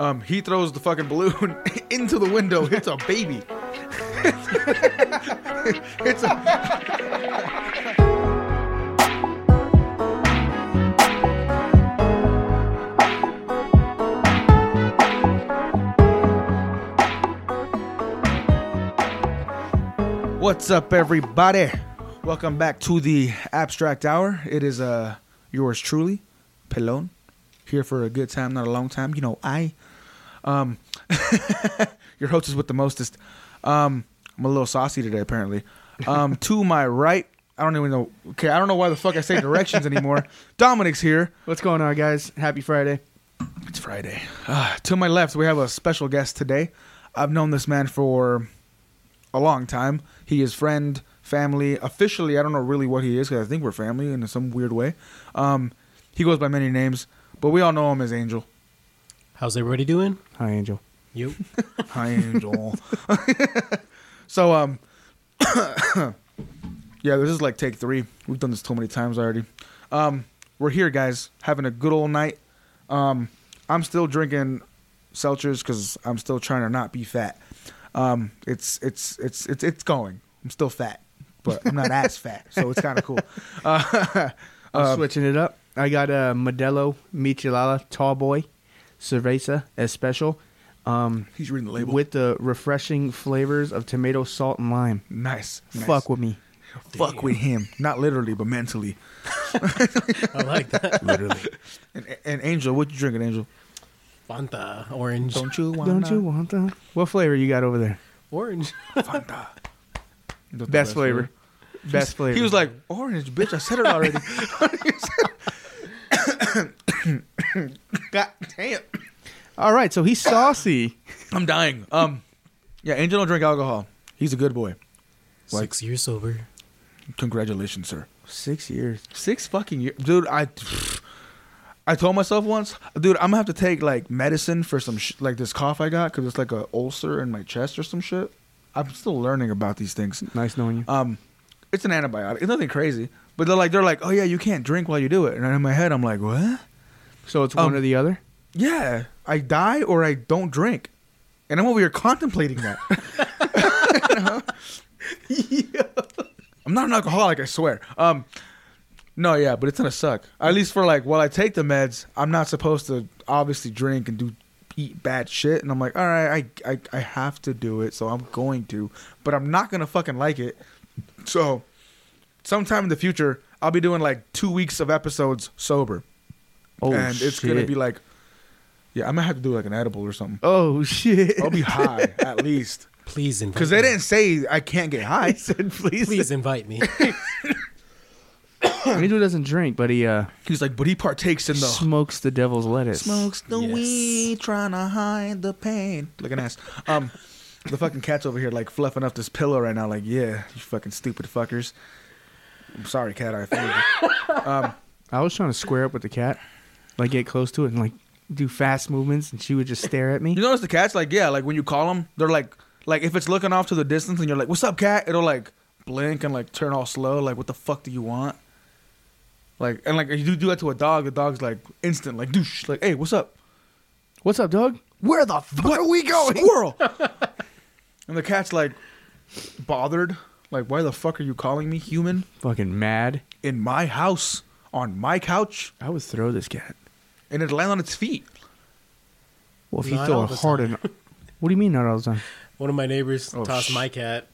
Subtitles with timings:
[0.00, 1.56] Um, he throws the fucking balloon
[1.90, 3.42] into the window, hits a baby.
[6.04, 6.28] it's a
[20.38, 21.72] What's up, everybody?
[22.22, 24.42] Welcome back to the Abstract Hour.
[24.48, 25.16] It is uh
[25.50, 26.22] yours truly,
[26.70, 27.08] Pelon,
[27.66, 29.16] here for a good time, not a long time.
[29.16, 29.72] You know, I,
[30.44, 30.78] um,
[32.18, 33.16] your host is with the mostest.
[33.64, 34.04] Um,
[34.36, 35.62] I'm a little saucy today, apparently.
[36.06, 38.10] Um, to my right, I don't even know.
[38.30, 40.26] Okay, I don't know why the fuck I say directions anymore.
[40.56, 41.32] Dominic's here.
[41.44, 42.30] What's going on, guys?
[42.36, 43.00] Happy Friday.
[43.66, 44.22] It's Friday.
[44.46, 46.70] Uh, to my left, we have a special guest today.
[47.14, 48.48] I've known this man for
[49.34, 50.02] a long time.
[50.24, 51.76] He is friend, family.
[51.78, 54.50] Officially, I don't know really what he is because I think we're family in some
[54.50, 54.94] weird way.
[55.34, 55.72] Um,
[56.12, 57.06] he goes by many names,
[57.40, 58.44] but we all know him as Angel.
[59.38, 60.18] How's everybody doing?
[60.36, 60.80] Hi, Angel.
[61.14, 61.32] You?
[61.90, 62.74] Hi, Angel.
[64.26, 64.80] so, um,
[67.02, 68.04] yeah, this is like take three.
[68.26, 69.44] We've done this too many times already.
[69.92, 70.24] Um,
[70.58, 72.40] we're here, guys, having a good old night.
[72.90, 73.28] Um,
[73.68, 74.60] I'm still drinking
[75.14, 77.40] seltzers because I'm still trying to not be fat.
[77.94, 80.20] Um, it's it's it's it's it's going.
[80.42, 81.00] I'm still fat,
[81.44, 83.20] but I'm not as fat, so it's kind of cool.
[83.64, 83.84] Uh,
[84.74, 85.58] I'm uh, switching it up.
[85.76, 88.42] I got a Modelo Michelada Tall Boy
[89.00, 90.38] Cerveza Especial
[90.88, 91.92] um, he's reading the label.
[91.92, 95.02] with the refreshing flavors of tomato, salt, and lime.
[95.10, 95.84] nice, nice.
[95.84, 96.38] Fuck with me.
[96.90, 98.96] fuck with him, not literally, but mentally.
[99.54, 101.00] I like that.
[101.04, 101.40] Literally.
[101.94, 103.46] and, and Angel, what you drinking, Angel?
[104.30, 105.34] Fanta, orange.
[105.34, 105.90] Don't you want?
[105.90, 106.72] Don't you want that?
[106.94, 107.98] What flavor you got over there?
[108.30, 108.72] Orange.
[108.94, 109.48] Fanta.
[110.52, 111.28] That's the Best flavor.
[111.84, 112.34] Best flavor.
[112.34, 113.52] He was like, orange, bitch.
[113.52, 114.18] I said it already.
[118.10, 118.80] God damn.
[119.56, 120.96] all right, so he's saucy.
[121.32, 121.86] I'm dying.
[121.92, 122.22] Um,
[122.82, 123.86] yeah, Angel don't drink alcohol.
[124.16, 124.74] He's a good boy.
[125.52, 126.40] Like- Six years sober.
[127.16, 128.06] Congratulations, sir.
[128.26, 129.02] Six years.
[129.14, 130.26] Six fucking years, dude.
[130.28, 130.48] I,
[131.86, 135.14] I told myself once, dude, I'm gonna have to take like medicine for some sh-
[135.20, 138.00] like this cough I got because it's like a ulcer in my chest or some
[138.02, 138.30] shit.
[138.74, 140.22] I'm still learning about these things.
[140.34, 140.84] Nice knowing you.
[140.86, 141.16] Um,
[141.72, 142.36] it's an antibiotic.
[142.42, 143.08] It's nothing crazy,
[143.38, 145.34] but they're like they're like, oh yeah, you can't drink while you do it.
[145.38, 146.60] And in my head, I'm like, what?
[147.28, 148.20] So it's um, one or the other?
[148.54, 150.90] Yeah, I die or I don't drink,
[151.48, 152.78] and I'm over here contemplating that.
[156.66, 157.80] I'm not an alcoholic, I swear.
[157.96, 158.24] Um,
[159.16, 160.24] no, yeah, but it's gonna suck.
[160.40, 164.08] At least for like while I take the meds, I'm not supposed to obviously drink
[164.08, 164.34] and do
[164.76, 165.62] eat bad shit.
[165.62, 168.64] And I'm like, all right, I I, I have to do it, so I'm going
[168.66, 168.90] to,
[169.24, 170.56] but I'm not gonna fucking like it.
[171.24, 171.62] So,
[172.44, 176.04] sometime in the future, I'll be doing like two weeks of episodes sober,
[176.82, 178.00] Oh, and it's gonna be like,
[178.94, 180.38] yeah, I'm gonna have to do like an edible or something.
[180.42, 181.40] Oh, shit.
[181.42, 182.86] I'll be high at least.
[183.04, 185.30] Please invite Because they didn't say I can't get high.
[185.32, 186.06] He said, please.
[186.06, 186.80] Please invite me.
[188.86, 192.30] Angel doesn't drink, but he uh, He's like, but he partakes in the smokes the
[192.30, 193.02] devil's lettuce.
[193.02, 193.72] smokes the Yes.
[193.74, 196.10] weed, trying to hide the pain.
[196.20, 196.56] Look an ass.
[196.86, 197.10] Um,
[197.66, 199.86] the fucking cat's over here like fluffing up this pillow right now.
[199.88, 201.72] Like, yeah, you fucking stupid fuckers.
[202.74, 203.34] I'm sorry, cat.
[203.34, 204.08] I offended you.
[204.44, 204.72] Um,
[205.10, 206.38] I was trying to square up with the cat,
[206.98, 207.92] like get close to it and like
[208.32, 210.32] do fast movements, and she would just stare at me.
[210.34, 212.54] you notice the cats like, yeah, like when you call them, they're like,
[212.86, 215.22] like if it's looking off to the distance and you're like, "What's up, cat?" It'll
[215.22, 215.52] like
[215.86, 217.20] blink and like turn all slow.
[217.20, 218.36] Like, what the fuck do you want?
[219.58, 222.16] Like, and like if you do do that to a dog, the dog's like instant,
[222.18, 223.34] like douche, like, hey, what's up?
[224.22, 224.78] What's up, dog?
[225.00, 226.36] Where the fuck are we going?
[226.36, 226.76] Squirrel.
[228.08, 228.72] and the cat's like
[229.66, 230.16] bothered.
[230.50, 233.20] Like, why the fuck are you calling me human Fucking mad.
[233.42, 234.42] in my house
[234.72, 235.74] on my couch?
[235.80, 236.74] I would throw this cat.
[237.30, 238.26] And it land on its feet.
[239.70, 240.66] Well, if you Not throw all it the hard time.
[240.68, 240.80] enough.
[241.40, 242.20] What do you mean not all the time?
[242.56, 244.26] One of my neighbors Oh, tossed sh- my cat.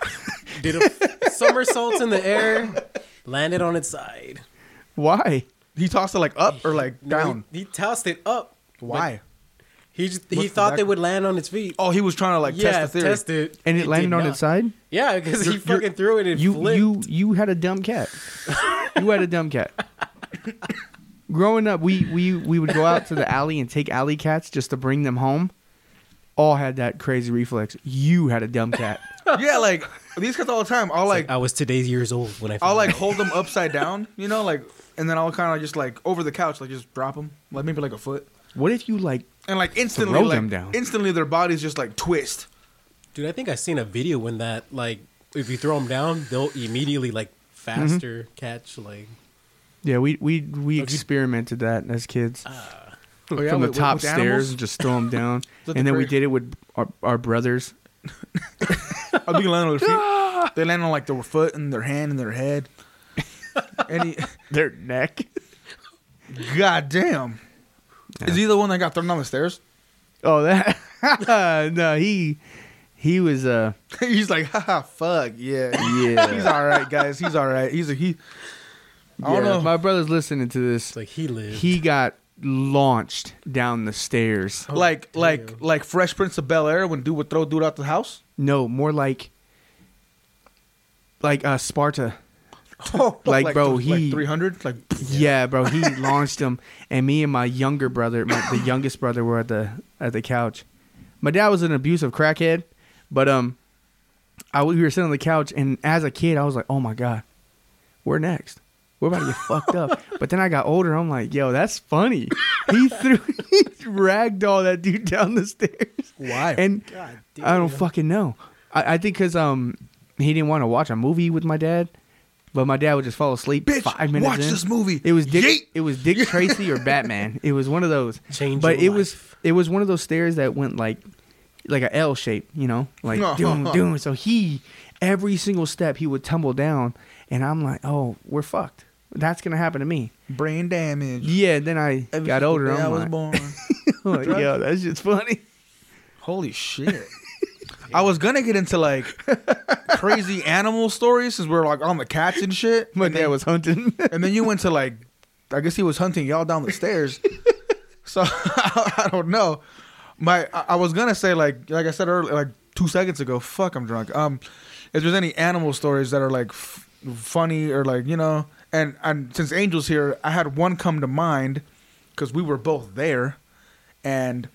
[0.62, 2.68] Did a somersault in the air,
[3.24, 4.40] landed on its side.
[4.94, 5.44] Why?
[5.76, 7.44] He tossed it like up or like No, down.
[7.52, 8.56] He, he tossed it up.
[8.80, 9.20] Why?
[9.92, 11.74] He just, he What's the thought back- they would land on its feet.
[11.78, 13.10] Oh, he was trying to like yeah, test the theory.
[13.12, 13.58] test it.
[13.64, 14.28] And it, did landed on not.
[14.30, 14.70] its side.
[14.90, 16.78] Yeah, because he You're- you're- fucking threw it and You flipped.
[16.78, 18.08] you you had a dumb cat.
[19.00, 19.72] you had a dumb cat.
[21.30, 24.50] Growing up, we we we would go out to the alley and take alley cats
[24.50, 25.50] just to bring them home.
[26.36, 27.76] All had that crazy reflex.
[27.82, 29.00] You had a dumb cat.
[29.40, 29.84] yeah, like
[30.16, 30.92] these cats all the time.
[30.92, 32.58] I'll It's like I was today's years old when I.
[32.62, 32.96] I'll like it.
[32.96, 34.62] hold them upside down, you know, like,
[34.96, 37.64] and then I'll kind of just like over the couch, like just drop them, like
[37.64, 39.22] maybe like a foot, What if you like?
[39.48, 40.72] and like instantly, Throw like them down.
[40.74, 42.46] instantly their bodies just like twist.
[43.14, 45.00] Dude, I think I seen a video when that like
[45.34, 47.54] if you throw them down, they'll immediately like mm-hmm.
[47.54, 48.78] faster catch.
[48.78, 49.08] Like
[49.86, 52.44] Yeah, we we we experimented that as kids.
[53.30, 54.50] Oh, yeah, from the with- top with stairs animals?
[54.50, 55.42] and just throw them down.
[55.64, 57.72] that the and then we cra- did it with our, our brothers.
[58.04, 58.10] I
[59.32, 60.52] think land on their feet.
[60.54, 62.68] They land on like their foot and their hand and their head.
[63.88, 64.16] and he,
[64.50, 65.26] Their neck.
[66.56, 67.40] God damn.
[68.26, 69.60] Is he the one that got thrown down the stairs?
[70.24, 70.78] Oh, that
[71.74, 72.38] no, he
[72.94, 75.70] he was uh He's like, haha, fuck, yeah.
[76.00, 76.32] yeah.
[76.32, 77.18] He's all right, guys.
[77.18, 77.70] He's all right.
[77.72, 78.16] He's a he.
[79.22, 79.58] I don't know.
[79.58, 80.88] if My brother's listening to this.
[80.90, 81.56] It's like he lived.
[81.56, 84.68] He got launched down the stairs.
[84.68, 85.20] like, damn.
[85.22, 88.22] like, like Fresh Prince of Bel Air when dude would throw dude out the house.
[88.36, 89.30] No, more like
[91.22, 92.14] like uh Sparta.
[92.92, 94.76] Oh, Like, bro, he- three hundred, like,
[95.08, 96.60] Yeah, bro, he launched him,
[96.90, 100.20] and me and my younger brother, my, the youngest brother, were at the at the
[100.20, 100.66] couch.
[101.22, 102.64] My dad was an abusive crackhead,
[103.10, 103.56] but um,
[104.52, 106.78] I we were sitting on the couch, and as a kid, I was like, oh
[106.78, 107.22] my god,
[108.04, 108.60] we're next.
[109.00, 110.00] We're about to get fucked up.
[110.18, 110.94] But then I got older.
[110.94, 112.28] I'm like, yo, that's funny.
[112.70, 113.18] He threw,
[113.50, 116.54] he dragged all that dude down the stairs, why?
[116.56, 118.36] and God I don't fucking know.
[118.72, 119.76] I, I think because um
[120.18, 121.88] he didn't want to watch a movie with my dad,
[122.54, 124.50] but my dad would just fall asleep Bitch, five minutes watch in.
[124.50, 125.00] this movie.
[125.04, 125.44] It was Dick.
[125.44, 125.66] Yeet.
[125.74, 127.38] It was Dick Tracy or Batman.
[127.42, 128.20] It was one of those.
[128.32, 130.98] Change but it was it was one of those stairs that went like
[131.68, 133.98] like a L shape, you know, like doom doom.
[133.98, 134.62] So he
[135.02, 136.94] every single step he would tumble down,
[137.30, 138.85] and I'm like, oh, we're fucked.
[139.18, 140.12] That's gonna happen to me.
[140.30, 141.24] Brain damage.
[141.24, 141.58] Yeah.
[141.60, 142.66] Then I Every got older.
[142.66, 143.32] day I I'm was like, born.
[144.04, 145.40] like, yo, that's just funny.
[146.20, 147.06] Holy shit.
[147.94, 149.04] I was gonna get into like
[149.98, 152.94] crazy animal stories since we're like on the cats and shit.
[152.96, 153.94] My and dad then, was hunting.
[154.10, 154.94] and then you went to like,
[155.52, 157.20] I guess he was hunting y'all down the stairs.
[158.04, 159.60] so I don't know.
[160.18, 163.38] My I, I was gonna say like like I said earlier like two seconds ago.
[163.38, 164.14] Fuck, I'm drunk.
[164.16, 164.40] Um,
[164.92, 168.96] if there's any animal stories that are like f- funny or like you know, and
[169.02, 171.62] and since Angel's here, I had one come to mind
[172.10, 173.36] because we were both there,
[174.04, 174.48] and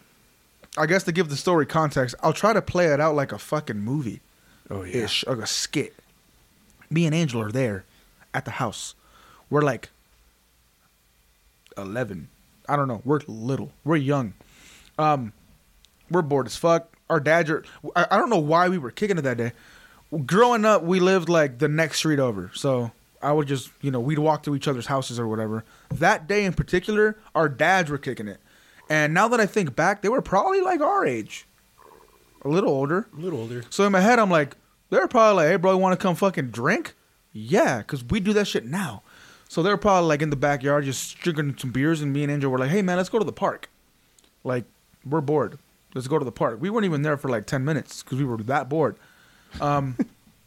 [0.78, 3.40] I guess to give the story context, I'll try to play it out like a
[3.40, 4.22] fucking movie
[4.70, 5.96] oh ish, like a skit.
[6.90, 7.84] Me and Angel are there
[8.34, 8.94] at the house.
[9.50, 9.90] We're like
[11.76, 12.30] eleven.
[12.70, 13.02] I don't know.
[13.04, 13.72] We're little.
[13.84, 14.34] We're young.
[15.00, 15.34] Um,
[16.12, 16.96] we're bored as fuck.
[17.10, 17.64] Our dads are.
[17.96, 19.54] I, I don't know why we were kicking it that day.
[20.26, 22.92] Growing up, we lived like the next street over, so
[23.24, 25.64] I would just, you know, we'd walk to each other's houses or whatever.
[25.90, 28.40] That day in particular, our dads were kicking it,
[28.90, 31.46] and now that I think back, they were probably like our age,
[32.44, 33.08] a little older.
[33.16, 33.64] a little older.
[33.70, 34.56] So in my head, I'm like,
[34.90, 36.94] they're probably like, hey, bro, you want to come fucking drink?
[37.34, 39.04] Yeah, because we do that shit now.
[39.48, 42.52] So they're probably like in the backyard just drinking some beers, and me and Angel
[42.52, 43.70] were like, hey, man, let's go to the park.
[44.44, 44.66] Like,
[45.06, 45.60] we're bored.
[45.94, 46.60] Let's go to the park.
[46.62, 48.96] We weren't even there for like 10 minutes because we were that bored.
[49.60, 49.98] Um,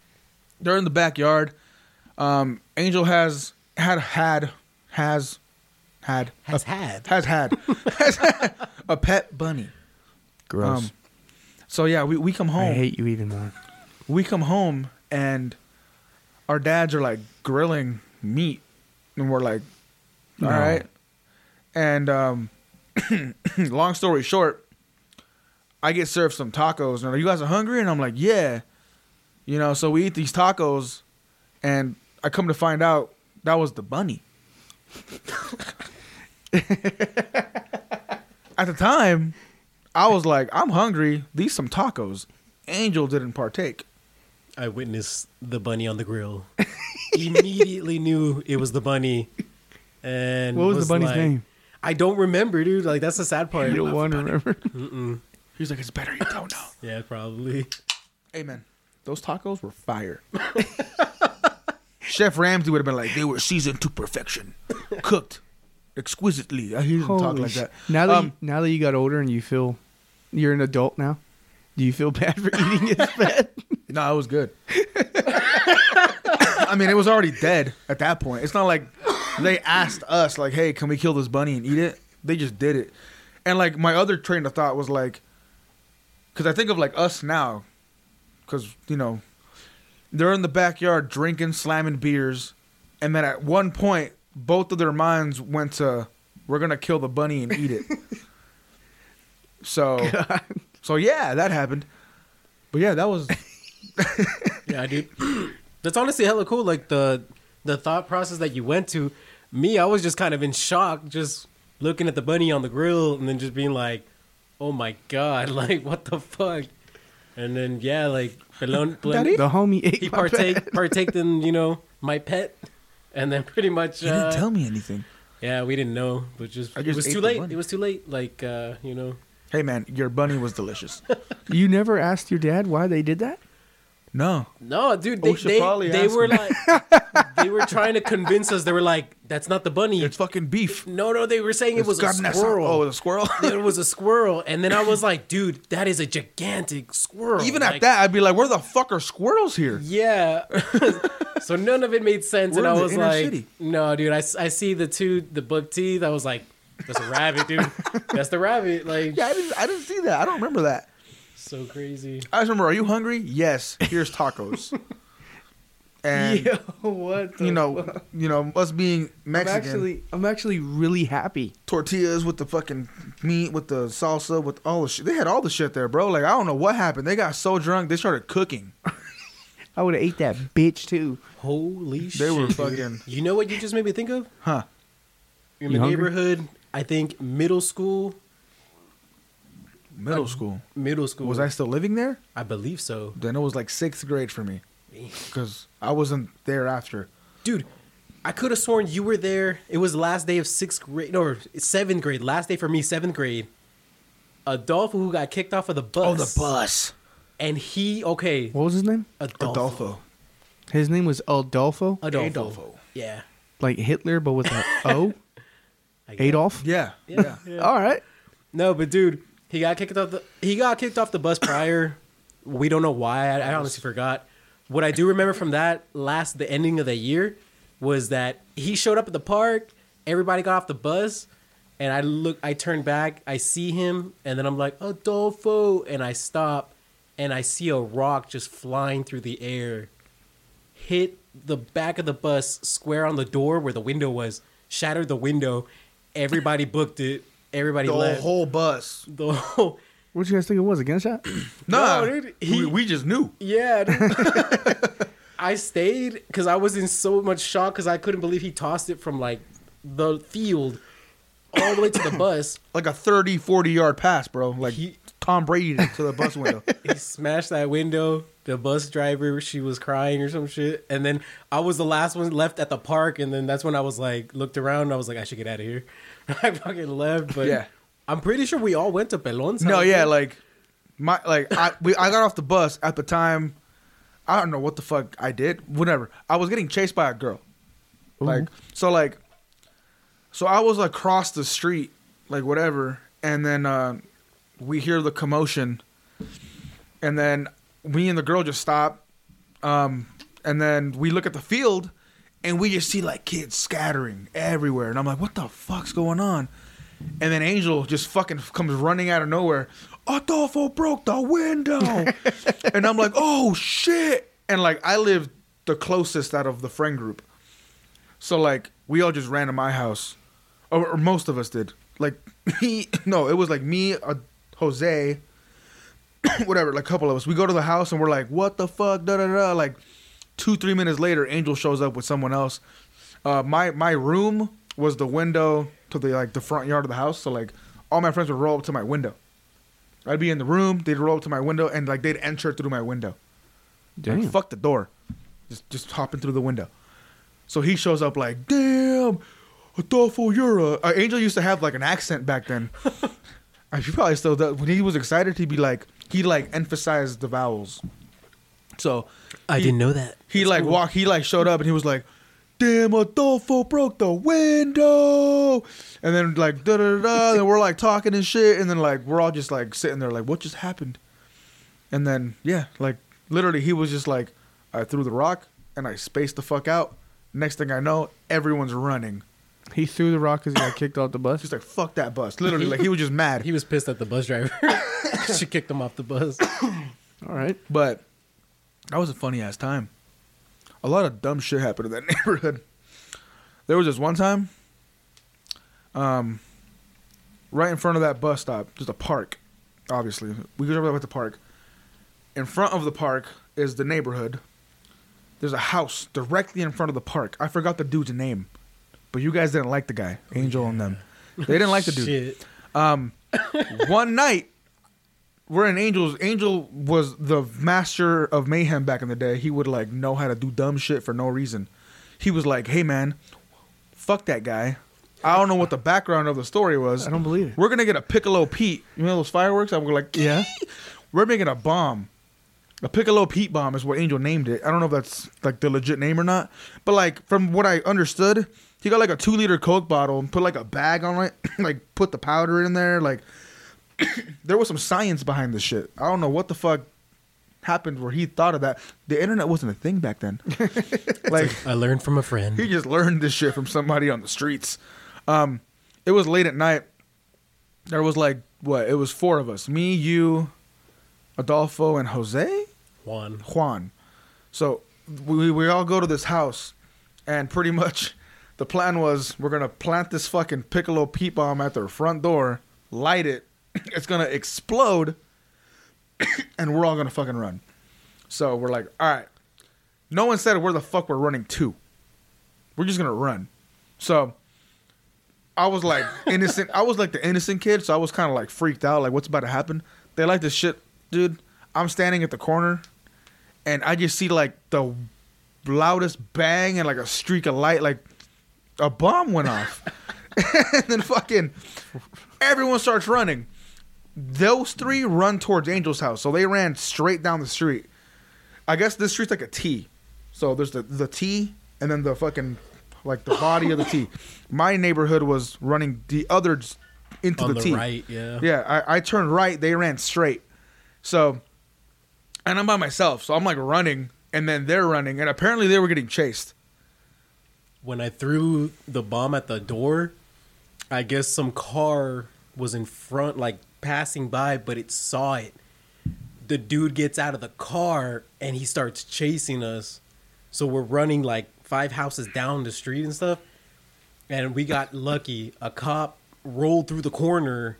[0.60, 1.52] they're in the backyard.
[2.18, 4.50] Um, Angel has had, had,
[4.90, 5.38] has,
[6.02, 7.06] had, Has had.
[7.08, 7.54] has had,
[7.98, 8.54] has had
[8.88, 9.68] a pet bunny.
[10.48, 10.84] Gross.
[10.84, 10.90] Um,
[11.66, 13.52] So yeah, we, we come home I hate you even more.
[14.06, 15.56] we come home and
[16.48, 18.60] our dads are like grilling meat
[19.16, 19.62] and we're like
[20.42, 20.58] all No.
[20.58, 20.86] right
[21.74, 22.50] and um
[23.58, 24.64] long story short
[25.82, 28.60] i get served some tacos and are you guys are hungry and i'm like yeah
[29.46, 31.02] you know so we eat these tacos
[31.62, 34.22] and i come to find out that was the bunny
[38.56, 39.34] at the time
[39.94, 42.26] i was like i'm hungry these some tacos
[42.68, 43.84] angel didn't partake
[44.56, 46.46] I witnessed the bunny on the grill.
[47.18, 49.28] Immediately knew it was the bunny.
[50.04, 51.44] And What was, the bunny's like- name?
[51.82, 52.84] I don't remember, dude.
[52.84, 53.70] Like that's the sad part.
[53.70, 54.54] You don't want to remember?
[54.54, 55.20] Mm-mm.
[55.58, 56.64] He's like, it's better you don't know.
[56.88, 57.66] Yeah, probably.
[58.36, 58.64] Amen.
[59.02, 60.22] those tacos were fire.
[62.06, 64.54] Chef Ramsay would have been like, they were seasoned to perfection,
[65.02, 65.40] cooked
[65.96, 66.74] exquisitely.
[66.76, 67.72] I hear him talk like that.
[67.88, 69.76] Now that Um, you, now that you got older and you feel
[70.32, 71.18] you're an adult now,
[71.76, 73.52] do you feel bad for eating his pet?
[73.88, 74.50] No, it was good.
[75.36, 78.44] I mean, it was already dead at that point.
[78.44, 78.86] It's not like
[79.40, 82.00] they asked us, like, hey, can we kill this bunny and eat it?
[82.24, 82.92] They just did it.
[83.44, 85.20] And like my other train of thought was like,
[86.32, 87.64] because I think of like us now,
[88.44, 89.20] because you know,
[90.14, 92.54] they're in the backyard drinking, slamming beers,
[93.02, 96.08] and then at one point, both of their minds went to,
[96.46, 97.82] we're gonna kill the bunny and eat it.
[99.62, 99.98] so,
[100.80, 101.84] so yeah, that happened.
[102.72, 103.28] But yeah, that was
[104.68, 105.08] Yeah, dude.
[105.82, 106.64] That's honestly hella cool.
[106.64, 107.22] Like the
[107.64, 109.10] the thought process that you went to.
[109.52, 111.46] Me, I was just kind of in shock, just
[111.80, 114.06] looking at the bunny on the grill, and then just being like,
[114.60, 115.50] "Oh my god!
[115.54, 116.64] Like what the fuck?"
[117.36, 119.36] And then yeah, like Pelon, Daddy?
[119.36, 120.72] the homie ate he my partake pet.
[120.72, 122.56] partaked in you know my pet,
[123.14, 125.04] and then pretty much You didn't uh, tell me anything.
[125.40, 127.38] Yeah, we didn't know, but just, I it was too late.
[127.38, 127.52] bunny.
[127.52, 128.08] It was too late.
[128.08, 129.16] Like uh, you know,
[129.52, 131.02] Hey man, your bunny was delicious.
[131.50, 133.38] You never asked your dad why they did that?
[134.14, 136.30] no, no, dude, Oh, they should they, probably they were him.
[136.40, 136.52] like
[137.36, 138.64] they were trying to convince us.
[138.64, 140.86] They were like, "That's not the bunny." it's fucking beef.
[140.86, 142.66] no, no, they were saying it was a It's squirrel.
[142.66, 143.28] Oh, it was a squirrel.
[143.42, 147.42] it was a squirrel, and then I was like, "Dude, that is a gigantic squirrel."
[147.42, 150.44] Even Like, at that, I'd be like, "Where the fuck are squirrels here?" Yeah.
[151.40, 153.46] so none of it made sense, We're and I was like, city.
[153.58, 156.02] "No, dude, I, I see the two the buck teeth.
[156.02, 156.44] I was like,
[156.86, 157.70] that's a rabbit, dude.
[158.12, 158.86] That's the rabbit.
[158.86, 159.58] Like, Yeah, I didn't.
[159.58, 160.20] I didn't see that.
[160.20, 160.88] I don't remember that.
[161.36, 162.20] so crazy.
[162.32, 162.66] I just remember.
[162.66, 163.18] Are you hungry?
[163.18, 163.76] Yes.
[163.80, 164.76] Here's tacos.
[166.04, 166.46] And
[166.82, 167.40] what?
[167.40, 171.52] you know, you know, us being I'm Mexican, actually, I'm actually really happy.
[171.66, 172.88] tortillas with the fucking
[173.22, 175.06] meat, with the salsa, with all the shit.
[175.06, 176.08] They had all the shit there, bro.
[176.08, 177.06] Like I don't know what happened.
[177.06, 178.72] They got so drunk they started cooking.
[179.76, 181.18] I would have ate that bitch too.
[181.38, 182.20] Holy shit!
[182.20, 184.28] They were fucking- You know what you just made me think of?
[184.40, 184.62] Huh?
[185.58, 185.96] In You the hungry?
[186.10, 188.14] neighborhood, I think middle school.
[189.96, 190.60] Middle school.
[190.74, 191.26] Middle school.
[191.26, 192.18] Was I still living there?
[192.34, 194.60] I believe so, Then it was like sixth grade for me
[195.26, 197.08] because I wasn't there after.
[197.42, 197.66] dude.
[198.26, 199.58] I could have sworn you were there.
[199.68, 202.22] It was the last day of sixth grade or seventh grade.
[202.22, 203.48] Last day for me, seventh grade.
[204.46, 206.06] Adolfo, who got kicked off of the bus.
[206.06, 206.94] Oh, the bus.
[207.38, 208.48] And he okay.
[208.48, 209.04] What was his name?
[209.20, 209.50] Adolfo.
[209.50, 209.98] Adolfo.
[210.72, 212.26] His name was Adolfo, Adolfo.
[212.26, 212.78] Adolfo.
[212.94, 213.20] Yeah.
[213.60, 215.12] like Hitler, but with an O.
[216.08, 216.26] I guess.
[216.26, 216.62] Adolf.
[216.64, 216.92] Yeah.
[217.06, 217.36] Yeah.
[217.46, 217.58] Yeah.
[217.62, 218.02] All right.
[218.54, 221.98] No, but dude, he got kicked off the he got kicked off the bus prior.
[222.44, 223.28] we don't know why.
[223.28, 224.26] I, I honestly forgot.
[224.68, 227.36] What I do remember from that last the ending of the year
[227.80, 229.68] was that he showed up at the park.
[230.06, 231.26] Everybody got off the bus,
[231.78, 232.38] and I look.
[232.42, 233.22] I turn back.
[233.26, 236.72] I see him, and then I'm like Adolfo, and I stop,
[237.18, 239.88] and I see a rock just flying through the air,
[240.72, 245.08] hit the back of the bus square on the door where the window was, shattered
[245.08, 245.66] the window.
[246.14, 247.24] Everybody booked it.
[247.52, 248.20] Everybody The left.
[248.22, 249.04] whole bus.
[249.08, 249.78] the whole
[250.14, 250.80] What you guys think it was?
[250.80, 251.26] A gunshot?
[251.68, 253.30] Nah, No, dude, he- we, we just knew.
[253.40, 253.84] yeah.
[253.84, 254.76] dude.
[255.38, 258.88] I stayed because I was in so much shock because I couldn't believe he tossed
[258.88, 259.40] it from like
[259.84, 260.78] the field
[261.60, 262.58] all the way to the bus.
[262.72, 264.50] Like a 30, 40 yard pass, bro.
[264.50, 266.62] Like He- Tom Brady to the bus window.
[266.84, 268.24] He smashed that window.
[268.44, 270.84] The bus driver, she was crying or some shit.
[270.90, 273.18] And then I was the last one left at the park.
[273.18, 274.92] And then that's when I was like, looked around.
[274.92, 275.84] I was like, I should get out of here.
[276.28, 277.34] I fucking left.
[277.34, 277.64] But Yeah.
[278.06, 279.62] I'm pretty sure we all went to Pelon's.
[279.64, 280.36] No, yeah, like
[280.98, 283.56] my like I we I got off the bus at the time.
[284.26, 285.76] I don't know what the fuck I did.
[285.76, 286.10] Whatever.
[286.28, 287.40] I was getting chased by a girl.
[288.20, 289.18] Like so like
[290.30, 291.90] so I was across the street,
[292.28, 293.98] like whatever, and then uh
[294.60, 295.80] we hear the commotion
[297.02, 297.48] and then
[297.82, 299.04] me and the girl just stop.
[299.62, 300.06] Um
[300.44, 301.90] and then we look at the field
[302.42, 304.90] and we just see like kids scattering everywhere.
[304.90, 306.48] And I'm like, what the fuck's going on?
[307.20, 309.68] And then Angel just fucking comes running out of nowhere.
[310.06, 311.80] Adolfo broke the window.
[312.74, 314.32] and I'm like, oh shit.
[314.48, 315.30] And like I lived
[315.64, 317.22] the closest out of the friend group.
[318.18, 320.16] So like we all just ran to my house.
[320.70, 321.72] Or, or most of us did.
[321.98, 322.14] Like
[322.60, 324.14] he, no, it was like me, uh,
[324.56, 325.20] Jose,
[326.44, 327.26] whatever, like a couple of us.
[327.26, 329.04] We go to the house and we're like, what the fuck?
[329.04, 329.52] Da da da.
[329.52, 329.76] Like
[330.36, 332.60] two, three minutes later, Angel shows up with someone else.
[333.24, 336.94] Uh, my my room was the window to the like the front yard of the
[336.96, 337.18] house.
[337.20, 337.52] So like
[337.90, 339.14] all my friends would roll up to my window.
[340.06, 342.52] I'd be in the room, they'd roll up to my window, and like they'd enter
[342.52, 343.14] through my window.
[343.96, 344.28] Like, Damn.
[344.28, 344.88] fuck the door,
[345.48, 346.68] just just hopping through the window.
[347.46, 349.18] So he shows up like, damn,
[349.78, 350.72] Adolfo, you're a.
[350.82, 352.70] Uh, Angel used to have like an accent back then.
[353.72, 354.54] Uh, he probably still does.
[354.54, 357.82] When he was excited, he'd be like, he like emphasized the vowels.
[358.78, 359.06] So
[359.48, 360.16] I he- didn't know that.
[360.28, 360.70] he That's like cool.
[360.70, 360.92] walked.
[360.92, 362.04] He like showed up and he was like,
[362.58, 365.62] "Damn, Adolfo broke the window,"
[366.02, 368.78] and then like da da da, da and we're like talking and shit, and then
[368.78, 370.98] like we're all just like sitting there like, "What just happened?"
[371.92, 372.96] And then yeah, like
[373.28, 374.32] literally, he was just like,
[374.72, 376.96] "I threw the rock and I spaced the fuck out."
[377.32, 379.22] Next thing I know, everyone's running.
[379.74, 381.42] He threw the rock because he got kicked off the bus.
[381.42, 383.42] He's like, "Fuck that bus!" Literally, like he was just mad.
[383.42, 384.50] He was pissed at the bus driver.
[385.36, 386.38] she kicked him off the bus.
[387.26, 387.56] All right.
[387.70, 388.02] But
[388.90, 389.88] that was a funny ass time.
[390.84, 392.60] A lot of dumb shit happened in that neighborhood.
[393.66, 394.50] There was this one time,
[395.94, 396.40] um,
[397.50, 399.40] right in front of that bus stop, just a park.
[399.90, 401.38] Obviously, we grew up at the park.
[402.36, 403.26] In front of the park
[403.56, 404.38] is the neighborhood.
[405.40, 407.36] There's a house directly in front of the park.
[407.40, 408.46] I forgot the dude's name,
[409.12, 410.98] but you guys didn't like the guy, Angel and them.
[411.36, 412.06] They didn't like the dude.
[412.06, 412.46] Shit.
[412.74, 413.12] Um,
[413.88, 414.50] one night,
[415.48, 416.16] we're in Angels.
[416.20, 419.38] Angel was the master of mayhem back in the day.
[419.38, 421.68] He would like know how to do dumb shit for no reason.
[422.18, 423.14] He was like, "Hey man,
[423.92, 424.76] fuck that guy.
[425.22, 427.06] I don't know what the background of the story was.
[427.06, 427.56] I don't believe it.
[427.56, 428.84] We're gonna get a Piccolo Pete.
[428.96, 429.72] You know those fireworks?
[429.72, 430.44] I we're like, Yeah.
[431.12, 432.08] We're making a bomb.
[432.82, 434.60] A Piccolo Pete bomb is what Angel named it.
[434.64, 436.50] I don't know if that's like the legit name or not.
[436.84, 438.46] But like from what I understood,
[438.82, 441.34] he got like a two liter Coke bottle and put like a bag on it,
[441.58, 443.00] like put the powder in there.
[443.00, 443.20] Like
[444.44, 445.90] there was some science behind this shit.
[445.98, 446.82] I don't know what the fuck
[447.62, 448.78] happened where he thought of that.
[449.08, 450.40] The internet wasn't a thing back then.
[451.30, 452.58] like I learned from a friend.
[452.58, 454.78] he just learned this shit from somebody on the streets.
[455.26, 455.60] Um,
[456.06, 456.82] it was late at night.
[457.86, 458.88] There was like what?
[458.88, 460.50] It was four of us: me, you,
[461.36, 462.64] Adolfo, and Jose,
[463.04, 463.40] Juan.
[463.40, 463.90] Juan.
[464.52, 464.82] So
[465.26, 466.72] we we all go to this house,
[467.26, 468.14] and pretty much
[468.56, 472.60] the plan was we're gonna plant this fucking Piccolo Pete bomb at their front door,
[472.90, 475.16] light it, it's gonna explode,
[476.58, 477.60] and we're all gonna fucking run.
[478.28, 479.26] So we're like, all right.
[480.10, 481.74] No one said where the fuck we're running to.
[482.76, 483.48] We're just gonna run.
[483.98, 484.34] So
[485.56, 486.70] I was like innocent.
[486.72, 489.12] I was like the innocent kid, so I was kind of like freaked out, like
[489.12, 489.82] what's about to happen.
[490.16, 490.78] They like this shit,
[491.10, 491.40] dude.
[491.74, 492.82] I'm standing at the corner,
[493.66, 494.94] and I just see like the
[495.66, 498.04] loudest bang and like a streak of light, like
[498.78, 499.82] a bomb went off,
[500.74, 501.50] and then fucking
[502.40, 503.46] everyone starts running.
[504.16, 507.86] Those three run towards Angel's house, so they ran straight down the street.
[508.68, 509.88] I guess this street's like a T,
[510.32, 512.56] so there's the the T and then the fucking
[513.04, 514.08] like the body of the T.
[514.50, 516.60] My neighborhood was running the other
[517.22, 517.74] into On the, the T.
[517.74, 518.40] right, yeah.
[518.42, 519.60] Yeah, I, I turned right.
[519.60, 520.42] They ran straight.
[521.02, 521.40] So,
[522.46, 525.78] and I'm by myself, so I'm like running, and then they're running, and apparently they
[525.78, 526.54] were getting chased.
[527.82, 530.12] When I threw the bomb at the door,
[530.90, 535.54] I guess some car was in front, like passing by, but it saw it.
[536.48, 540.00] The dude gets out of the car and he starts chasing us.
[540.50, 543.38] So we're running like five houses down the street and stuff.
[544.28, 545.52] And we got lucky.
[545.60, 547.78] A cop rolled through the corner,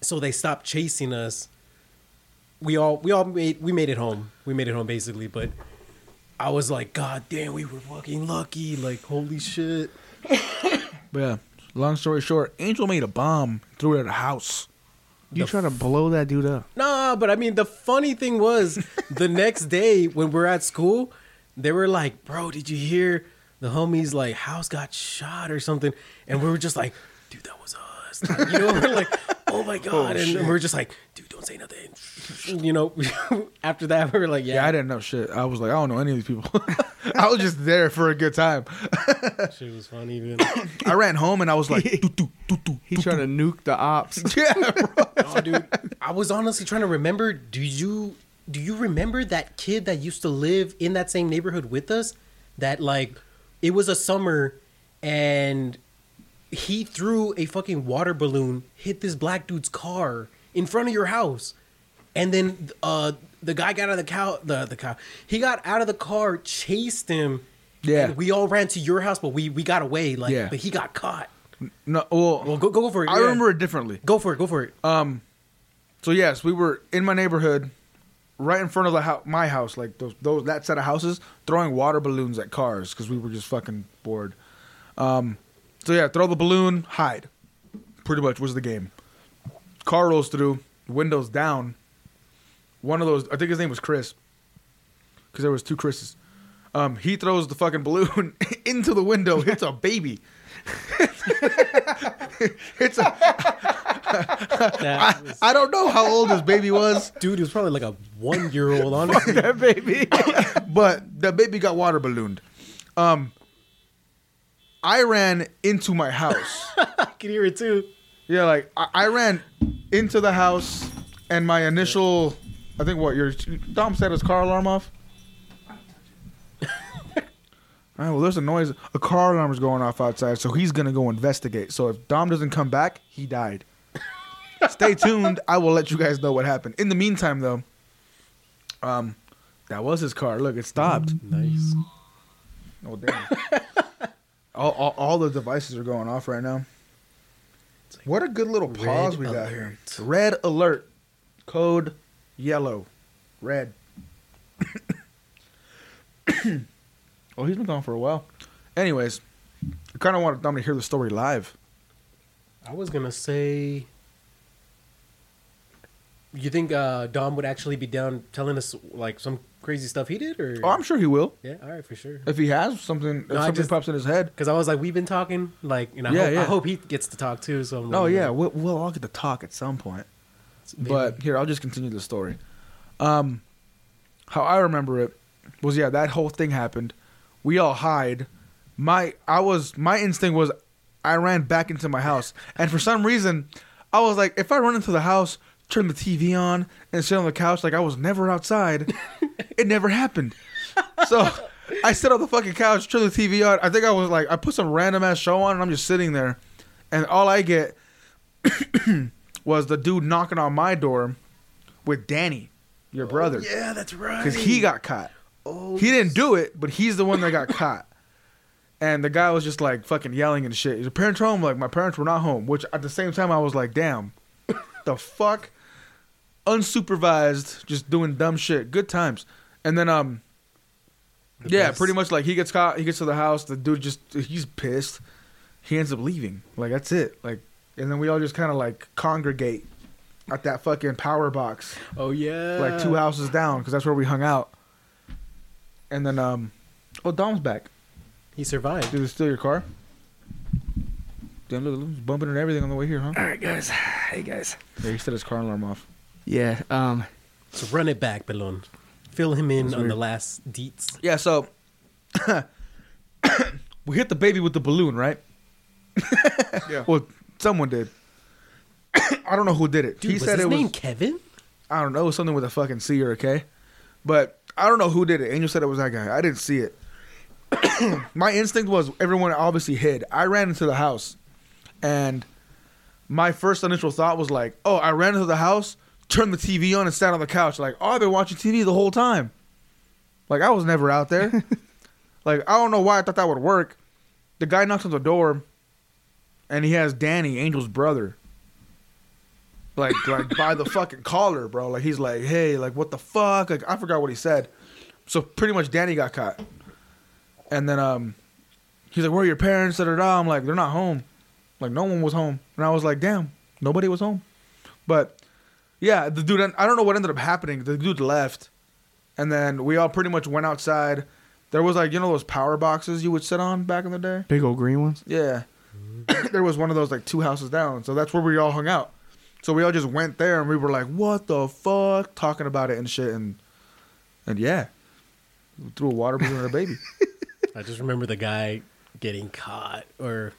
[0.00, 1.48] so they stopped chasing us.
[2.60, 4.30] We all we all made we made it home.
[4.44, 5.50] We made it home basically, but
[6.38, 8.76] I was like, God damn, we were fucking lucky.
[8.76, 9.90] Like, holy shit.
[11.12, 11.36] But yeah,
[11.74, 14.66] long story short, Angel made a bomb, threw it at a house.
[15.32, 16.66] You The try to blow that dude up.
[16.76, 21.12] Nah, but I mean, the funny thing was, the next day when we're at school,
[21.56, 23.24] they were like, "Bro, did you hear
[23.60, 25.92] the homies like house got shot or something?"
[26.28, 26.92] And we were just like,
[27.30, 29.08] "Dude, that was us." Like, you know, we're like,
[29.52, 31.90] "Oh my oh, god!" and we we're just like, "Dude, don't say nothing."
[32.62, 32.92] You know,
[33.64, 35.30] after that, we were like, Yeah, "Yeah, I didn't know shit.
[35.30, 36.50] I was like, I don't know any of these people.
[37.14, 38.64] I was just there for a good time.
[39.56, 40.38] shit was funny." Man.
[40.86, 42.80] I ran home and I was like, doo, doo, doo, doo.
[42.84, 44.36] He trying to nuke the ops.
[44.36, 45.04] yeah, bro.
[45.18, 45.66] oh, dude,
[46.00, 47.32] I was honestly trying to remember.
[47.32, 48.16] Do you
[48.50, 52.14] do you remember that kid that used to live in that same neighborhood with us?
[52.58, 53.18] That like,
[53.60, 54.54] it was a summer,
[55.02, 55.78] and
[56.52, 61.06] he threw a fucking water balloon, hit this black dude's car in front of your
[61.06, 61.54] house,
[62.14, 63.12] and then uh
[63.42, 64.94] the guy got out of the cow the the cow
[65.26, 67.44] he got out of the car, chased him.
[67.84, 68.04] Yeah.
[68.04, 70.14] and we all ran to your house, but we we got away.
[70.14, 70.46] Like, Yeah.
[70.48, 71.28] but he got caught.
[71.86, 73.08] No, well, Well, go go for it.
[73.10, 73.20] I yeah.
[73.22, 73.98] remember it differently.
[74.04, 74.36] Go for it.
[74.38, 74.74] Go for it.
[74.84, 75.20] Um,
[76.02, 77.70] so yes, we were in my neighborhood,
[78.38, 81.20] right in front of the house, my house, like those those that set of houses,
[81.46, 84.34] throwing water balloons at cars because we were just fucking bored.
[84.98, 85.38] Um,
[85.84, 87.28] so yeah, throw the balloon, hide.
[88.04, 88.90] Pretty much was the game.
[89.84, 91.74] Car rolls through, windows down.
[92.80, 94.14] One of those, I think his name was Chris,
[95.30, 96.16] because there was two Chris's.
[96.74, 100.18] Um, he throws the fucking balloon into the window, hits a baby.
[102.78, 103.02] it's a
[104.80, 107.82] That was- I don't know how old this baby was, Dude, he was probably like
[107.82, 109.32] a one year old, honestly.
[109.34, 110.06] that baby.
[110.68, 112.40] but the baby got water ballooned.
[112.96, 113.32] Um,
[114.82, 116.70] I ran into my house.
[116.76, 117.84] I can hear it too.
[118.26, 119.42] yeah, like I, I ran
[119.92, 120.90] into the house,
[121.30, 122.36] and my initial,
[122.80, 123.32] I think what your
[123.72, 124.90] Dom set his car alarm off.
[126.62, 126.68] All
[127.98, 128.72] right, well, there's a noise.
[128.94, 131.72] A car alarm is going off outside, so he's gonna go investigate.
[131.72, 133.64] So if Dom doesn't come back, he died.
[134.68, 135.38] Stay tuned.
[135.46, 136.74] I will let you guys know what happened.
[136.78, 137.62] In the meantime, though,
[138.82, 139.14] um,
[139.68, 140.40] that was his car.
[140.40, 141.12] Look, it stopped.
[141.22, 141.74] Nice.
[142.84, 143.26] Oh damn!
[144.54, 146.64] All, all, all the devices are going off right now.
[148.04, 149.78] What a good little pause we got here.
[149.98, 150.88] Red alert,
[151.46, 151.94] code
[152.36, 152.86] yellow,
[153.40, 153.72] red.
[156.46, 158.24] oh, he's been gone for a while.
[158.76, 159.20] Anyways,
[159.94, 161.56] I kind of wanted them to hear the story live.
[162.66, 163.86] I was gonna say
[166.32, 170.18] You think uh, Dom would actually be down telling us like some crazy stuff he
[170.18, 172.20] did, or Oh, I'm sure he will yeah, all right, for sure.
[172.26, 173.22] if he has something.
[173.22, 174.26] If No, I something just- pops in his head.
[174.26, 176.40] Because I was like, we've been talking, like, and I, Yeah, hope, yeah.
[176.40, 177.64] I hope he gets to talk too.
[177.64, 180.06] So I'm like, Oh yeah, we'll, we'll all get to talk at some point.
[180.76, 180.90] maybe.
[180.90, 182.36] But here, I'll just continue the story.
[183.00, 183.42] Um,
[184.28, 185.16] how I remember it
[185.62, 186.92] was yeah, that whole thing happened.
[187.42, 188.26] We all hide.
[188.76, 190.50] My I was my instinct was
[191.04, 193.48] I ran back into my house, and for some reason,
[193.92, 195.36] I was like, if I run into the house,
[195.68, 198.92] turn the TV on, and sit on the couch like I was never outside,
[199.56, 200.34] it never happened.
[201.06, 201.28] So
[201.84, 203.58] I sit on the fucking couch, turn the TV on.
[203.62, 205.86] I think I was like, I put some random ass show on, and I'm just
[205.86, 206.38] sitting there,
[206.90, 207.76] and all I get
[209.44, 211.16] was the dude knocking on my door
[211.84, 212.50] with Danny,
[212.92, 214.22] your brother, oh, yeah, that's right.
[214.22, 215.10] because he got caught.
[215.44, 217.86] Oh, He didn't do it, but he's the one that got caught.
[218.80, 220.78] And the guy was just like fucking yelling and shit.
[220.80, 221.42] Your parents home?
[221.42, 222.46] Like my parents were not home.
[222.46, 224.12] Which at the same time I was like, damn,
[224.84, 225.50] the fuck,
[226.46, 228.70] unsupervised, just doing dumb shit.
[228.70, 229.26] Good times.
[229.64, 230.22] And then um,
[231.42, 231.78] The yeah, best.
[231.78, 232.78] pretty much like he gets caught.
[232.78, 233.44] He gets to the house.
[233.44, 235.00] The dude just he's pissed.
[235.60, 236.42] He ends up leaving.
[236.56, 237.18] Like that's it.
[237.22, 237.40] Like
[237.76, 239.64] and then we all just kind of like congregate
[240.30, 244.04] at that fucking power box Oh yeah, like two houses down because that's where we
[244.04, 244.50] hung out.
[245.90, 246.52] And then, um,
[247.04, 247.70] oh, Dom's back.
[248.34, 248.90] He survived.
[248.92, 249.62] Did it steal your car?
[251.52, 253.12] Damn, look, look, he's bumping and everything on the way here, huh?
[253.14, 253.68] All right, guys.
[253.68, 254.56] Hey, guys.
[254.82, 255.86] Yeah, he set his car alarm off.
[256.24, 256.62] Yeah.
[256.70, 257.04] Um.
[257.50, 258.62] So run it back, Balloon.
[259.10, 259.90] Fill him in on weird.
[259.90, 260.98] the last deets.
[261.02, 261.46] Yeah, so
[263.86, 265.18] we hit the baby with the balloon, right?
[266.70, 266.84] Yeah.
[266.86, 267.06] Well,
[267.38, 267.90] someone did.
[268.94, 270.00] I don't know who did it.
[270.00, 270.72] Dude, he was said his it name was.
[270.72, 271.20] Kevin?
[271.70, 273.44] I don't know, something with a fucking C or a K.
[274.06, 275.32] But I don't know who did it.
[275.32, 276.16] Angel said it was that guy.
[276.16, 276.78] I didn't see it.
[278.14, 280.04] my instinct was everyone obviously hid.
[280.10, 281.16] I ran into the house,
[281.82, 282.24] and
[283.08, 285.76] my first initial thought was like, "Oh, I ran into the house,
[286.08, 287.58] turned the TV on, and sat on the couch.
[287.58, 289.32] Like, oh, I've been watching TV the whole time.
[290.28, 291.44] Like, I was never out there.
[292.24, 293.76] like, I don't know why I thought that would work.
[294.38, 295.42] The guy knocks on the door,
[296.48, 298.16] and he has Danny, Angel's brother,
[299.76, 301.68] like like by the fucking collar, bro.
[301.68, 303.50] Like he's like, hey, like what the fuck?
[303.50, 304.48] Like I forgot what he said.
[305.06, 306.40] So pretty much Danny got caught.
[307.50, 308.14] And then um
[308.90, 309.78] he's like, Where are your parents?
[309.78, 310.20] Da, da, da.
[310.20, 311.04] I'm like, they're not home.
[311.62, 312.40] Like no one was home.
[312.56, 314.22] And I was like, damn, nobody was home.
[314.86, 315.18] But
[315.80, 317.64] yeah, the dude I don't know what ended up happening.
[317.64, 318.50] The dude left.
[319.16, 321.04] And then we all pretty much went outside.
[321.50, 323.98] There was like, you know those power boxes you would sit on back in the
[323.98, 324.24] day?
[324.28, 325.04] Big old green ones.
[325.06, 325.44] Yeah.
[325.76, 326.28] Mm-hmm.
[326.32, 327.84] there was one of those like two houses down.
[327.84, 328.92] So that's where we all hung out.
[329.42, 332.14] So we all just went there and we were like, what the fuck?
[332.14, 333.08] Talking about it and shit.
[333.08, 333.36] And
[334.26, 334.68] and yeah.
[335.58, 336.74] We threw a water balloon at a baby.
[337.56, 338.62] I just remember the guy
[339.00, 340.32] getting caught, or